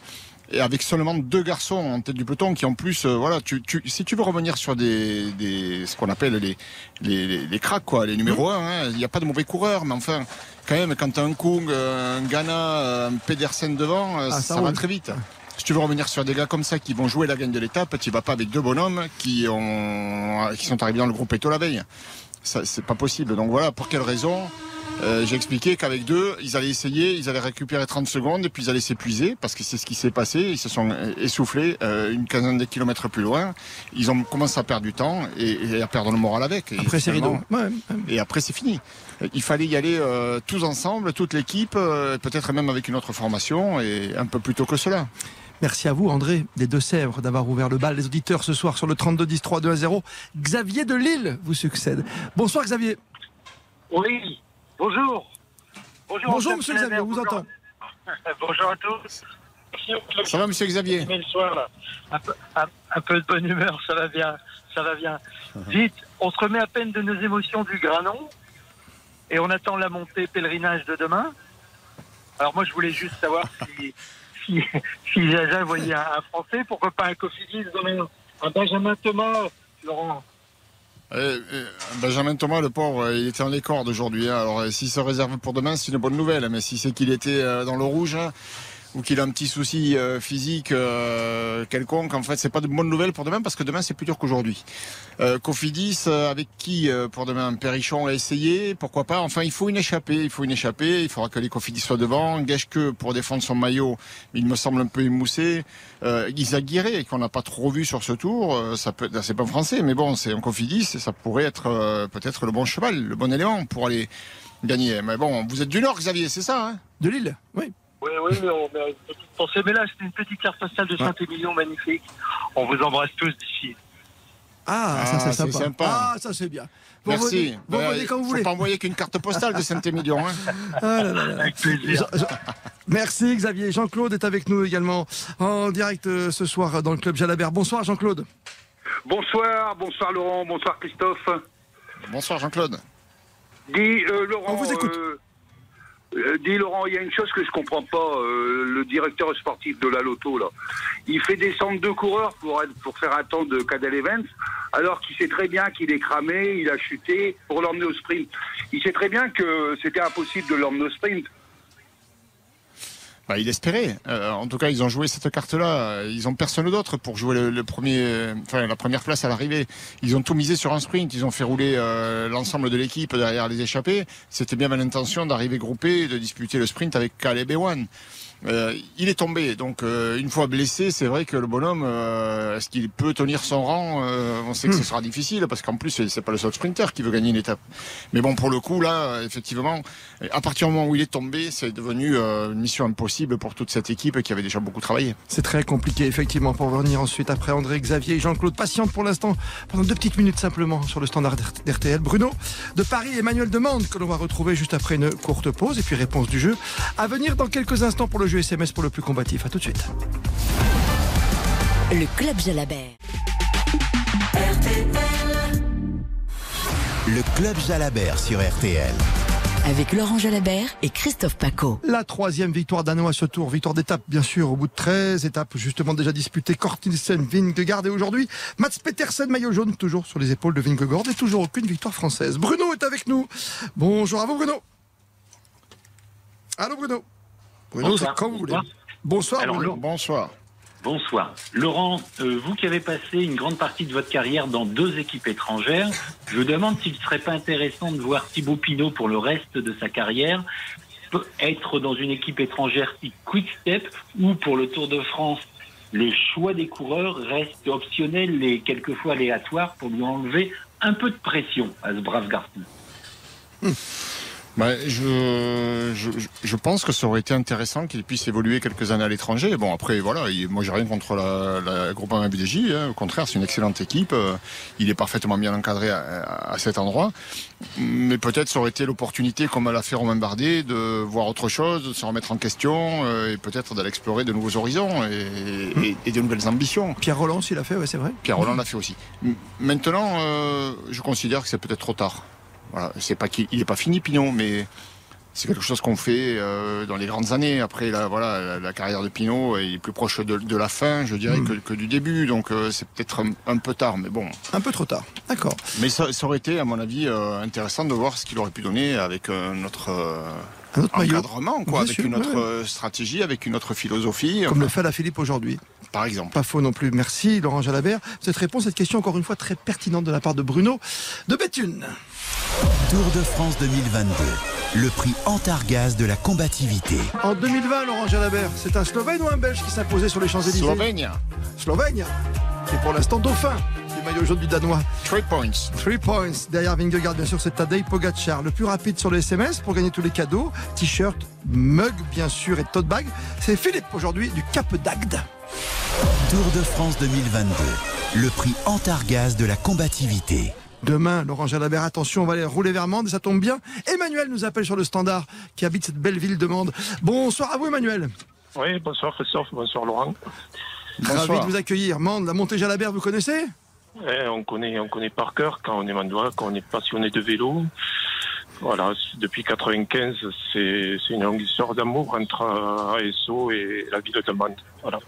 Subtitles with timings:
[0.51, 3.61] Et avec seulement deux garçons en tête du peloton qui en plus, euh, voilà, tu,
[3.61, 6.57] tu, si tu veux revenir sur des, des ce qu'on appelle les,
[7.01, 9.93] les, les, cracks, quoi, les numéros 1, il n'y a pas de mauvais coureurs, mais
[9.93, 10.23] enfin,
[10.67, 14.55] quand même, quand tu as un Kung, un Ghana, un Pedersen devant, euh, Ah, ça
[14.55, 15.11] ça, va très vite.
[15.57, 17.59] Si tu veux revenir sur des gars comme ça qui vont jouer la gagne de
[17.59, 21.31] l'étape, tu vas pas avec deux bonhommes qui, ont, qui sont arrivés dans le groupe
[21.33, 21.81] Eto la veille.
[22.43, 23.35] C'est pas possible.
[23.35, 24.41] Donc voilà, pour quelle raison
[25.03, 28.63] Euh, J'ai expliqué qu'avec deux, ils allaient essayer, ils allaient récupérer 30 secondes, et puis
[28.63, 30.39] ils allaient s'épuiser, parce que c'est ce qui s'est passé.
[30.39, 33.53] Ils se sont euh, essoufflés euh, une quinzaine de kilomètres plus loin.
[33.93, 36.71] Ils ont commencé à perdre du temps et, et à perdre le moral avec.
[36.71, 37.37] Et Après, c'est rideau.
[37.51, 37.67] Ouais,
[38.07, 38.79] et après, c'est fini.
[39.33, 43.11] Il fallait y aller euh, tous ensemble, toute l'équipe, euh, peut-être même avec une autre
[43.13, 45.07] formation, et un peu plus tôt que cela.
[45.61, 47.95] Merci à vous, André, des Deux-Sèvres, d'avoir ouvert le bal.
[47.95, 50.03] Les auditeurs ce soir sur le 32 10 3 2 à 0.
[50.37, 52.03] Xavier de Lille vous succède.
[52.35, 52.97] Bonsoir, Xavier.
[53.91, 54.39] Oui,
[54.77, 55.31] bonjour.
[56.07, 57.33] Bonjour, Bonjour, monsieur Xavier, on vous bonjour.
[57.33, 57.45] entend.
[58.39, 59.23] bonjour à tous.
[60.25, 61.67] Ça va, monsieur Xavier Mais le soir, là.
[62.11, 62.65] Un peu, un-
[62.95, 64.37] un peu de bonne humeur, ça va bien.
[64.73, 65.19] Ça va bien.
[65.67, 68.29] Vite, on se remet à peine de nos émotions du Granon
[69.31, 71.33] et on attend la montée pèlerinage de demain.
[72.39, 73.45] Alors moi, je voulais juste savoir
[73.77, 73.93] si,
[74.45, 74.61] si,
[75.13, 78.07] si Jaja voyait un, un Français, pourquoi pas un Cofidis demain,
[78.41, 79.47] un Benjamin Thomas,
[79.83, 80.23] Laurent
[82.01, 84.29] Benjamin Thomas, le pauvre, il était en les aujourd'hui.
[84.29, 84.37] Hein.
[84.37, 86.47] Alors, s'il se réserve pour demain, c'est une bonne nouvelle.
[86.49, 88.33] Mais si c'est qu'il était dans le rouge, hein,
[88.95, 92.67] ou qu'il a un petit souci euh, physique euh, quelconque, en fait, c'est pas de
[92.67, 94.63] bonne nouvelle pour demain parce que demain c'est plus dur qu'aujourd'hui.
[95.19, 99.19] Euh, Cofidis, euh, avec qui pour demain Perrichon a essayé, pourquoi pas.
[99.19, 101.03] Enfin, il faut une échappée, il faut une échappée.
[101.03, 102.43] Il faudra que les Cofidis soient devant.
[102.69, 103.97] que pour défendre son maillot,
[104.33, 105.63] il me semble un peu émoussé.
[106.03, 109.81] Euh, Guiré, qu'on n'a pas trop vu sur ce tour, ça peut, c'est pas français,
[109.81, 113.33] mais bon, c'est un Cofidis et ça pourrait être peut-être le bon cheval, le bon
[113.33, 114.07] élément pour aller
[114.63, 115.01] gagner.
[115.01, 116.79] Mais bon, vous êtes du Nord, Xavier, c'est ça hein?
[117.01, 117.73] De Lille, oui.
[118.05, 119.61] Oui, oui, mais on a une petite pensée.
[119.65, 122.03] Mais là, c'est une petite carte postale de Saint-Émilion magnifique.
[122.55, 123.75] On vous embrasse tous d'ici.
[124.67, 125.85] Ah, ça c'est ah, sympa.
[125.87, 126.67] Ah, ça c'est bien.
[127.05, 127.55] Merci.
[127.67, 128.41] vous venez bah, quand vous voulez.
[128.41, 130.19] pas envoyer qu'une carte postale de Saint-Émilion.
[130.25, 130.33] Hein.
[130.81, 130.99] Ah
[131.39, 132.05] avec plaisir.
[132.87, 133.71] Merci Xavier.
[133.71, 135.05] Jean-Claude est avec nous également
[135.39, 137.51] en direct euh, ce soir dans le club Jalabert.
[137.51, 138.25] Bonsoir Jean-Claude.
[139.05, 141.29] Bonsoir, bonsoir Laurent, bonsoir Christophe.
[142.11, 142.79] Bonsoir Jean-Claude.
[143.73, 144.53] Dis euh, Laurent.
[144.53, 144.95] On vous écoute.
[144.95, 145.19] Euh,
[146.15, 147.97] euh, dis Laurent, il y a une chose que je comprends pas.
[148.17, 150.47] Euh, le directeur sportif de la Loto là,
[151.07, 154.27] il fait descendre deux coureurs pour pour faire un temps de Cadel Events,
[154.73, 158.29] alors qu'il sait très bien qu'il est cramé, il a chuté pour l'emmener au sprint.
[158.71, 161.25] Il sait très bien que c'était impossible de l'emmener au sprint.
[163.27, 163.97] Bah, il espérait.
[164.07, 166.03] Euh, en tout cas, ils ont joué cette carte-là.
[166.03, 169.65] Ils ont personne d'autre pour jouer le, premier, enfin la première place à l'arrivée.
[170.03, 171.13] Ils ont tout misé sur un sprint.
[171.13, 174.05] Ils ont fait rouler euh, l'ensemble de l'équipe derrière les échappés.
[174.29, 177.87] C'était bien ma intention d'arriver groupé de disputer le sprint avec Caleb Ewan.
[178.47, 182.57] Euh, il est tombé, donc euh, une fois blessé, c'est vrai que le bonhomme, euh,
[182.57, 184.03] est-ce qu'il peut tenir son rang
[184.47, 184.83] On sait que ce hmm.
[184.83, 187.59] sera difficile parce qu'en plus c'est pas le seul sprinter qui veut gagner une étape.
[188.13, 189.81] Mais bon, pour le coup là, effectivement,
[190.31, 193.71] à partir du moment où il est tombé, c'est devenu une mission impossible pour toute
[193.71, 195.15] cette équipe qui avait déjà beaucoup travaillé.
[195.27, 198.55] C'est très compliqué effectivement pour venir ensuite après André, Xavier et Jean-Claude.
[198.55, 199.35] Patiente pour l'instant
[199.69, 201.35] pendant deux petites minutes simplement sur le standard
[201.65, 201.99] d'RTL.
[201.99, 202.31] Bruno
[202.75, 205.95] de Paris, Emmanuel Demande que l'on va retrouver juste après une courte pause et puis
[205.95, 206.55] réponse du jeu
[206.97, 209.45] à venir dans quelques instants pour le jeu SMS pour le plus combatif.
[209.45, 209.85] À tout de suite.
[211.91, 212.91] Le Club Jalabert.
[217.07, 218.93] Le Club Jalabert sur RTL
[219.65, 221.79] avec Laurent Jalabert et Christophe Paco.
[221.83, 225.25] La troisième victoire danois à ce tour, victoire d'étape bien sûr, au bout de 13
[225.25, 228.27] étapes justement déjà disputées, Kortilsen, Vingegaard et aujourd'hui
[228.59, 232.37] Mats Petersen, maillot jaune, toujours sur les épaules de Vingegaard et toujours aucune victoire française.
[232.37, 233.27] Bruno est avec nous.
[233.75, 234.61] Bonjour à vous Bruno.
[236.57, 237.03] Allô Bruno.
[237.81, 238.15] Bonsoir.
[238.19, 238.55] vous voulez.
[239.03, 239.45] Bonsoir,
[239.77, 240.29] Bonsoir.
[240.83, 241.33] Bonsoir.
[241.53, 245.27] Laurent, euh, vous qui avez passé une grande partie de votre carrière dans deux équipes
[245.27, 245.89] étrangères,
[246.27, 249.57] je vous demande s'il ne serait pas intéressant de voir Thibaut Pinot pour le reste
[249.57, 250.43] de sa carrière
[251.39, 253.87] être dans une équipe étrangère type Quick Step
[254.19, 255.39] ou pour le Tour de France,
[255.93, 261.15] les choix des coureurs restent optionnels et quelquefois aléatoires pour lui enlever un peu de
[261.15, 262.61] pression à ce brave garçon.
[263.63, 263.73] Hum.
[264.57, 266.09] Bah, je, je,
[266.43, 269.57] je, pense que ça aurait été intéressant qu'il puisse évoluer quelques années à l'étranger.
[269.57, 272.71] Bon, après, voilà, moi j'ai rien contre la, la groupe BDJ.
[272.71, 272.89] Hein.
[272.91, 274.13] Au contraire, c'est une excellente équipe.
[274.13, 274.35] Euh,
[274.79, 277.11] il est parfaitement bien encadré à, à cet endroit.
[277.77, 281.87] Mais peut-être ça aurait été l'opportunité, comme l'a fait Romain Bardet, de voir autre chose,
[281.87, 286.11] de se remettre en question euh, et peut-être d'aller explorer de nouveaux horizons et, et,
[286.11, 286.93] de nouvelles ambitions.
[286.93, 288.11] Pierre Roland, s'il l'a fait, ouais, c'est vrai.
[288.23, 288.95] Pierre Roland l'a fait aussi.
[289.59, 292.23] Maintenant, euh, je considère que c'est peut-être trop tard.
[292.75, 294.67] Voilà, c'est pas qu'il n'est pas fini Pinot, mais
[295.33, 297.61] c'est quelque chose qu'on fait euh, dans les grandes années.
[297.61, 301.37] Après, la, voilà, la, carrière de Pinot est plus proche de, la fin, je dirais,
[301.37, 301.61] hmm.
[301.61, 302.25] que, du début.
[302.25, 304.27] Donc, euh, c'est peut-être un, peu tard, mais bon.
[304.51, 305.55] Un peu trop tard, d'accord.
[305.79, 308.61] Mais ça, aurait été, à mon avis, euh, intéressant de voir ce qu'il aurait pu
[308.61, 309.89] donner avec notre
[310.77, 314.43] un autre encadrement, quoi, avec une autre stratégie, avec une autre philosophie.
[314.47, 315.59] Comme le fait la Philippe aujourd'hui.
[315.91, 316.33] Par exemple.
[316.33, 316.91] Pas faux non plus.
[316.91, 317.99] Merci Laurent Jalabert.
[318.19, 320.79] Cette réponse, cette question encore une fois très pertinente de la part de Bruno
[321.27, 321.85] de Béthune.
[322.89, 324.11] Tour de France 2022.
[324.75, 326.97] Le prix Antargaz de la combativité.
[327.23, 330.59] En 2020, Laurent Jalabert, c'est un Slovène ou un Belge qui s'imposait sur les Champs-Élysées?
[330.59, 331.09] Slovène.
[331.57, 332.05] Slovène.
[332.73, 333.55] Et pour l'instant dauphin
[334.05, 334.79] maillot jaune du Danois.
[335.03, 335.71] Three points.
[335.77, 336.47] Three points.
[336.51, 338.43] Derrière Vingegaard, bien sûr, c'est Tadej Pogacar.
[338.43, 340.51] Le plus rapide sur le SMS pour gagner tous les cadeaux.
[340.75, 343.05] T-shirt, mug, bien sûr, et tote bag.
[343.39, 345.19] C'est Philippe aujourd'hui du Cap d'Agde.
[346.29, 347.49] Tour de France 2022.
[348.21, 350.53] Le prix Antargaz de la combativité.
[350.83, 353.57] Demain, Laurent Jalabert, attention, on va aller rouler vers Mende, ça tombe bien.
[353.91, 356.71] Emmanuel nous appelle sur le standard qui habite cette belle ville de Mende.
[357.01, 358.09] Bonsoir à vous, Emmanuel.
[358.55, 360.13] Oui, bonsoir Christophe, bonsoir Laurent.
[361.03, 361.99] Ravi de vous accueillir.
[361.99, 363.47] Mende, la montée Jalabert, vous connaissez?
[364.07, 367.09] Eh, on, connaît, on connaît par cœur quand on est mandois, quand on est passionné
[367.09, 367.63] de vélo.
[368.61, 370.15] Voilà, depuis 95,
[370.53, 372.41] c'est une longue histoire d'amour entre
[372.97, 374.55] ASO et la ville de Mende.
[374.81, 374.99] Voilà.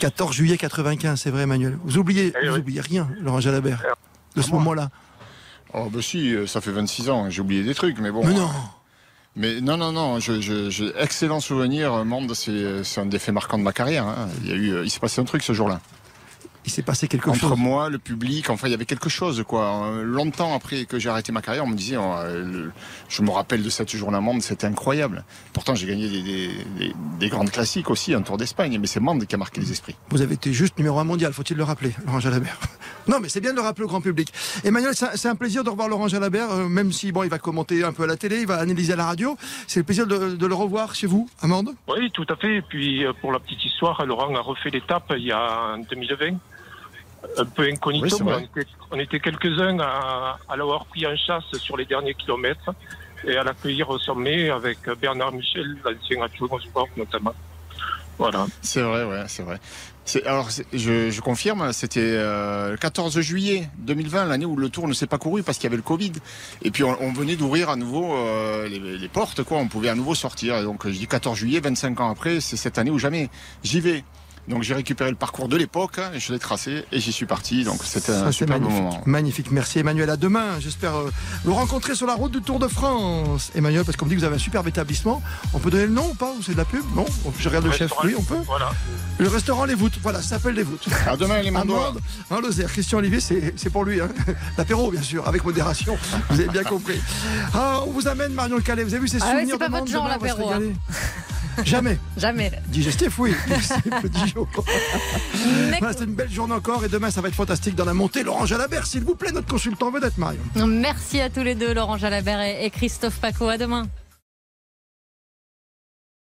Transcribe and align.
14 0.00 0.34
juillet 0.34 0.58
95, 0.58 1.18
c'est 1.20 1.30
vrai, 1.30 1.42
Emmanuel. 1.42 1.78
Vous 1.84 1.96
oubliez, 1.98 2.32
Eh 2.42 2.48
vous 2.48 2.54
oui. 2.54 2.60
oubliez 2.60 2.80
rien, 2.82 3.08
Laurent 3.20 3.40
Jalabert, 3.40 3.82
de 4.36 4.42
ce 4.42 4.50
moment-là. 4.50 4.90
Oh, 5.74 5.88
bah 5.90 6.02
si, 6.02 6.34
euh, 6.34 6.46
ça 6.46 6.60
fait 6.60 6.72
26 6.72 7.08
ans, 7.08 7.30
j'ai 7.30 7.40
oublié 7.40 7.62
des 7.62 7.74
trucs, 7.74 7.98
mais 7.98 8.10
bon. 8.10 8.22
Mais 8.26 8.34
non 8.34 8.50
Mais 9.34 9.60
non, 9.62 9.78
non, 9.78 9.92
non, 9.92 10.20
je- 10.20 10.42
je- 10.42 10.68
j'ai 10.68 10.92
excellent 10.98 11.40
souvenir. 11.40 11.94
euh, 11.94 12.04
Mende, 12.04 12.34
c'est 12.34 13.00
un 13.00 13.06
des 13.06 13.18
faits 13.18 13.32
marquants 13.32 13.56
de 13.56 13.62
ma 13.62 13.72
carrière. 13.72 14.04
hein. 14.06 14.28
Il 14.42 14.50
y 14.50 14.52
a 14.52 14.56
eu, 14.56 14.70
euh, 14.74 14.84
il 14.84 14.90
s'est 14.90 15.00
passé 15.00 15.22
un 15.22 15.24
truc 15.24 15.42
ce 15.42 15.54
jour-là. 15.54 15.80
Il 16.64 16.70
s'est 16.70 16.82
passé 16.82 17.08
quelque 17.08 17.28
Entre 17.28 17.40
chose. 17.40 17.58
moi, 17.58 17.88
le 17.90 17.98
public, 17.98 18.48
enfin, 18.48 18.68
il 18.68 18.70
y 18.70 18.74
avait 18.74 18.84
quelque 18.84 19.08
chose, 19.08 19.42
quoi. 19.46 19.86
Euh, 19.86 20.04
Longtemps 20.04 20.54
après 20.54 20.84
que 20.84 20.98
j'ai 20.98 21.08
arrêté 21.08 21.32
ma 21.32 21.42
carrière, 21.42 21.64
on 21.64 21.68
me 21.68 21.74
disait, 21.74 21.96
oh, 21.96 22.02
euh, 22.18 22.44
le- 22.44 22.72
je 23.08 23.22
me 23.22 23.30
rappelle 23.30 23.62
de 23.64 23.68
cette 23.70 23.90
journée 23.96 24.16
à 24.16 24.20
Mende, 24.20 24.42
c'était 24.42 24.66
incroyable. 24.68 25.24
Pourtant, 25.52 25.74
j'ai 25.74 25.86
gagné 25.88 26.08
des, 26.08 26.22
des- 26.22 26.48
des- 26.78 26.94
des 27.18 27.28
grandes 27.28 27.50
classiques 27.50 27.90
aussi, 27.90 28.14
un 28.14 28.22
Tour 28.22 28.36
d'Espagne, 28.36 28.78
mais 28.80 28.86
c'est 28.86 29.00
Mende 29.00 29.26
qui 29.26 29.34
a 29.34 29.38
marqué 29.38 29.60
les 29.60 29.72
esprits. 29.72 29.96
Vous 30.10 30.22
avez 30.22 30.34
été 30.34 30.52
juste 30.52 30.78
numéro 30.78 30.98
un 31.00 31.04
mondial, 31.04 31.32
faut-il 31.32 31.56
le 31.56 31.64
rappeler, 31.64 31.92
Laurent 32.06 32.20
Jalabert? 32.20 32.58
Non, 33.08 33.18
mais 33.20 33.28
c'est 33.28 33.40
bien 33.40 33.50
de 33.50 33.56
le 33.56 33.62
rappeler 33.62 33.84
au 33.84 33.88
grand 33.88 34.00
public. 34.00 34.32
Emmanuel, 34.62 34.92
c'est 34.94 35.28
un- 35.28 35.34
plaisir 35.34 35.64
de 35.64 35.70
revoir 35.70 35.88
Laurent 35.88 36.06
Jalabert, 36.06 36.52
euh, 36.52 36.68
même 36.68 36.92
si 36.92 37.10
bon, 37.10 37.24
il 37.24 37.28
va 37.30 37.38
commenter 37.40 37.82
un 37.82 37.92
peu 37.92 38.04
à 38.04 38.06
la 38.06 38.16
télé, 38.16 38.42
il 38.42 38.46
va 38.46 38.58
analyser 38.58 38.92
à 38.92 38.96
la 38.96 39.06
radio. 39.06 39.36
C'est 39.66 39.80
le 39.80 39.84
plaisir 39.84 40.06
de, 40.06 40.36
de 40.36 40.46
le 40.46 40.54
revoir 40.54 40.94
chez 40.94 41.08
vous, 41.08 41.28
Amande? 41.40 41.70
Oui, 41.88 42.10
tout 42.12 42.26
à 42.28 42.36
fait. 42.36 42.58
Et 42.58 42.62
puis, 42.62 43.04
pour 43.20 43.32
la 43.32 43.40
petite 43.40 43.64
histoire, 43.64 44.06
Laurent 44.06 44.32
a 44.36 44.40
refait 44.40 44.70
l'étape 44.70 45.12
il 45.16 45.24
y 45.24 45.32
a 45.32 45.74
en 45.74 45.78
2020. 45.78 46.36
Un 47.38 47.44
peu 47.44 47.62
incognito, 47.70 48.16
Oui, 48.20 48.32
on 48.32 48.38
était, 48.38 48.66
on 48.90 48.98
était 48.98 49.20
quelques-uns 49.20 49.78
à, 49.80 50.38
à 50.48 50.56
l'avoir 50.56 50.84
pris 50.86 51.06
en 51.06 51.16
chasse 51.16 51.44
sur 51.58 51.76
les 51.76 51.84
derniers 51.84 52.14
kilomètres 52.14 52.70
et 53.26 53.36
à 53.36 53.44
l'accueillir 53.44 53.88
au 53.90 53.98
sommet 53.98 54.50
avec 54.50 54.78
Bernard 55.00 55.32
Michel, 55.32 55.76
l'ancien 55.84 56.22
adjoint 56.22 56.48
au 56.50 56.58
sport 56.60 56.88
notamment. 56.96 57.34
Voilà. 58.18 58.46
C'est 58.60 58.82
vrai, 58.82 59.04
ouais, 59.04 59.24
c'est 59.26 59.42
vrai. 59.42 59.58
C'est- 60.04 60.24
Alors, 60.26 60.50
c'est- 60.50 60.66
je, 60.72 61.10
je 61.10 61.20
confirme, 61.20 61.72
c'était 61.72 62.00
euh, 62.02 62.72
le 62.72 62.76
14 62.76 63.18
juillet 63.20 63.68
2020, 63.78 64.26
l'année 64.26 64.44
où 64.44 64.56
le 64.56 64.68
Tour 64.68 64.86
ne 64.88 64.92
s'est 64.92 65.06
pas 65.06 65.18
couru 65.18 65.42
parce 65.42 65.56
qu'il 65.58 65.64
y 65.64 65.68
avait 65.68 65.76
le 65.76 65.82
Covid. 65.82 66.12
Et 66.62 66.70
puis, 66.70 66.82
on, 66.84 66.96
on 67.00 67.12
venait 67.12 67.36
d'ouvrir 67.36 67.70
à 67.70 67.76
nouveau 67.76 68.14
euh, 68.16 68.68
les, 68.68 68.98
les 68.98 69.08
portes, 69.08 69.42
quoi. 69.44 69.58
On 69.58 69.68
pouvait 69.68 69.88
à 69.88 69.94
nouveau 69.94 70.14
sortir. 70.14 70.56
Et 70.56 70.62
donc, 70.64 70.86
je 70.86 70.92
dis 70.92 71.06
14 71.06 71.38
juillet, 71.38 71.60
25 71.60 72.00
ans 72.00 72.10
après, 72.10 72.40
c'est 72.40 72.56
cette 72.56 72.78
année 72.78 72.90
où 72.90 72.98
jamais 72.98 73.30
j'y 73.64 73.80
vais. 73.80 74.04
Donc, 74.48 74.62
j'ai 74.62 74.74
récupéré 74.74 75.08
le 75.10 75.16
parcours 75.16 75.48
de 75.48 75.56
l'époque, 75.56 75.98
hein, 75.98 76.10
et 76.14 76.18
je 76.20 76.32
l'ai 76.32 76.38
tracé, 76.38 76.84
et 76.90 76.98
j'y 76.98 77.12
suis 77.12 77.26
parti. 77.26 77.62
Donc, 77.62 77.80
c'était 77.84 78.12
un 78.12 78.32
super 78.32 78.58
magnifique. 78.58 78.82
moment. 78.82 79.00
Magnifique. 79.06 79.50
Merci, 79.52 79.78
Emmanuel. 79.78 80.10
À 80.10 80.16
demain. 80.16 80.58
J'espère 80.58 80.96
euh, 80.96 81.10
vous 81.44 81.54
rencontrer 81.54 81.94
sur 81.94 82.06
la 82.06 82.14
route 82.14 82.32
du 82.32 82.42
Tour 82.42 82.58
de 82.58 82.66
France. 82.66 83.52
Emmanuel, 83.54 83.84
parce 83.84 83.96
qu'on 83.96 84.04
me 84.04 84.10
dit 84.10 84.16
que 84.16 84.20
vous 84.20 84.26
avez 84.26 84.36
un 84.36 84.40
superbe 84.40 84.66
établissement. 84.66 85.22
On 85.54 85.58
peut 85.58 85.70
donner 85.70 85.86
le 85.86 85.92
nom 85.92 86.08
ou 86.10 86.14
pas 86.14 86.32
Ou 86.36 86.42
c'est 86.42 86.52
de 86.52 86.58
la 86.58 86.64
pub? 86.64 86.82
Non? 86.96 87.06
Je 87.38 87.48
regarde 87.48 87.66
le 87.66 87.72
chef. 87.72 87.92
Oui, 88.02 88.14
on 88.18 88.22
peut 88.22 88.38
Voilà. 88.46 88.72
Le 89.18 89.28
restaurant 89.28 89.64
Les 89.64 89.74
Voûtes. 89.74 89.98
Voilà, 90.02 90.20
ça 90.20 90.30
s'appelle 90.30 90.54
Les 90.54 90.64
Voûtes. 90.64 90.86
À 91.06 91.16
demain, 91.16 91.40
les 91.40 91.50
Mandois. 91.52 91.94
Hein, 92.30 92.40
Lozère. 92.42 92.70
Christian 92.72 92.98
Olivier, 92.98 93.20
c'est 93.20 93.54
c'est 93.56 93.70
pour 93.70 93.84
lui. 93.84 94.00
Hein. 94.00 94.08
L'apéro, 94.58 94.90
bien 94.90 95.02
sûr, 95.02 95.26
avec 95.28 95.44
modération. 95.44 95.96
Vous 96.30 96.40
avez 96.40 96.48
bien 96.48 96.64
compris. 96.64 97.00
Ah, 97.54 97.80
on 97.86 97.90
vous 97.92 98.08
amène 98.08 98.32
Marion 98.32 98.56
Le 98.56 98.62
Calais. 98.62 98.82
Vous 98.82 98.92
avez 98.94 99.02
vu 99.02 99.08
ces 99.08 99.18
Ah 99.22 99.30
souvenirs 99.30 99.48
c'est 99.52 99.58
pas 99.58 99.68
de 99.68 99.72
votre 99.72 99.86
genre, 99.90 100.08
l'apéro. 100.08 100.50
Jamais. 101.64 101.98
Jamais. 102.16 102.52
Digestif, 102.68 103.18
oui. 103.18 103.34
Voilà, 105.78 105.96
c'est 105.96 106.04
une 106.04 106.14
belle 106.14 106.30
journée 106.30 106.54
encore 106.54 106.84
et 106.84 106.88
demain 106.88 107.10
ça 107.10 107.20
va 107.20 107.28
être 107.28 107.34
fantastique 107.34 107.74
dans 107.74 107.84
la 107.84 107.94
montée. 107.94 108.22
Laurent 108.22 108.46
Jalabert, 108.46 108.86
s'il 108.86 109.02
vous 109.02 109.14
plaît, 109.14 109.32
notre 109.32 109.48
consultant 109.48 109.90
vedette, 109.90 110.16
Marion. 110.16 110.40
Merci 110.66 111.20
à 111.20 111.28
tous 111.28 111.42
les 111.42 111.54
deux, 111.54 111.74
Laurent 111.74 111.96
Jalabert 111.96 112.40
et 112.40 112.52
et 112.62 112.70
Christophe 112.70 113.18
Paco. 113.18 113.48
À 113.48 113.58
demain. 113.58 113.88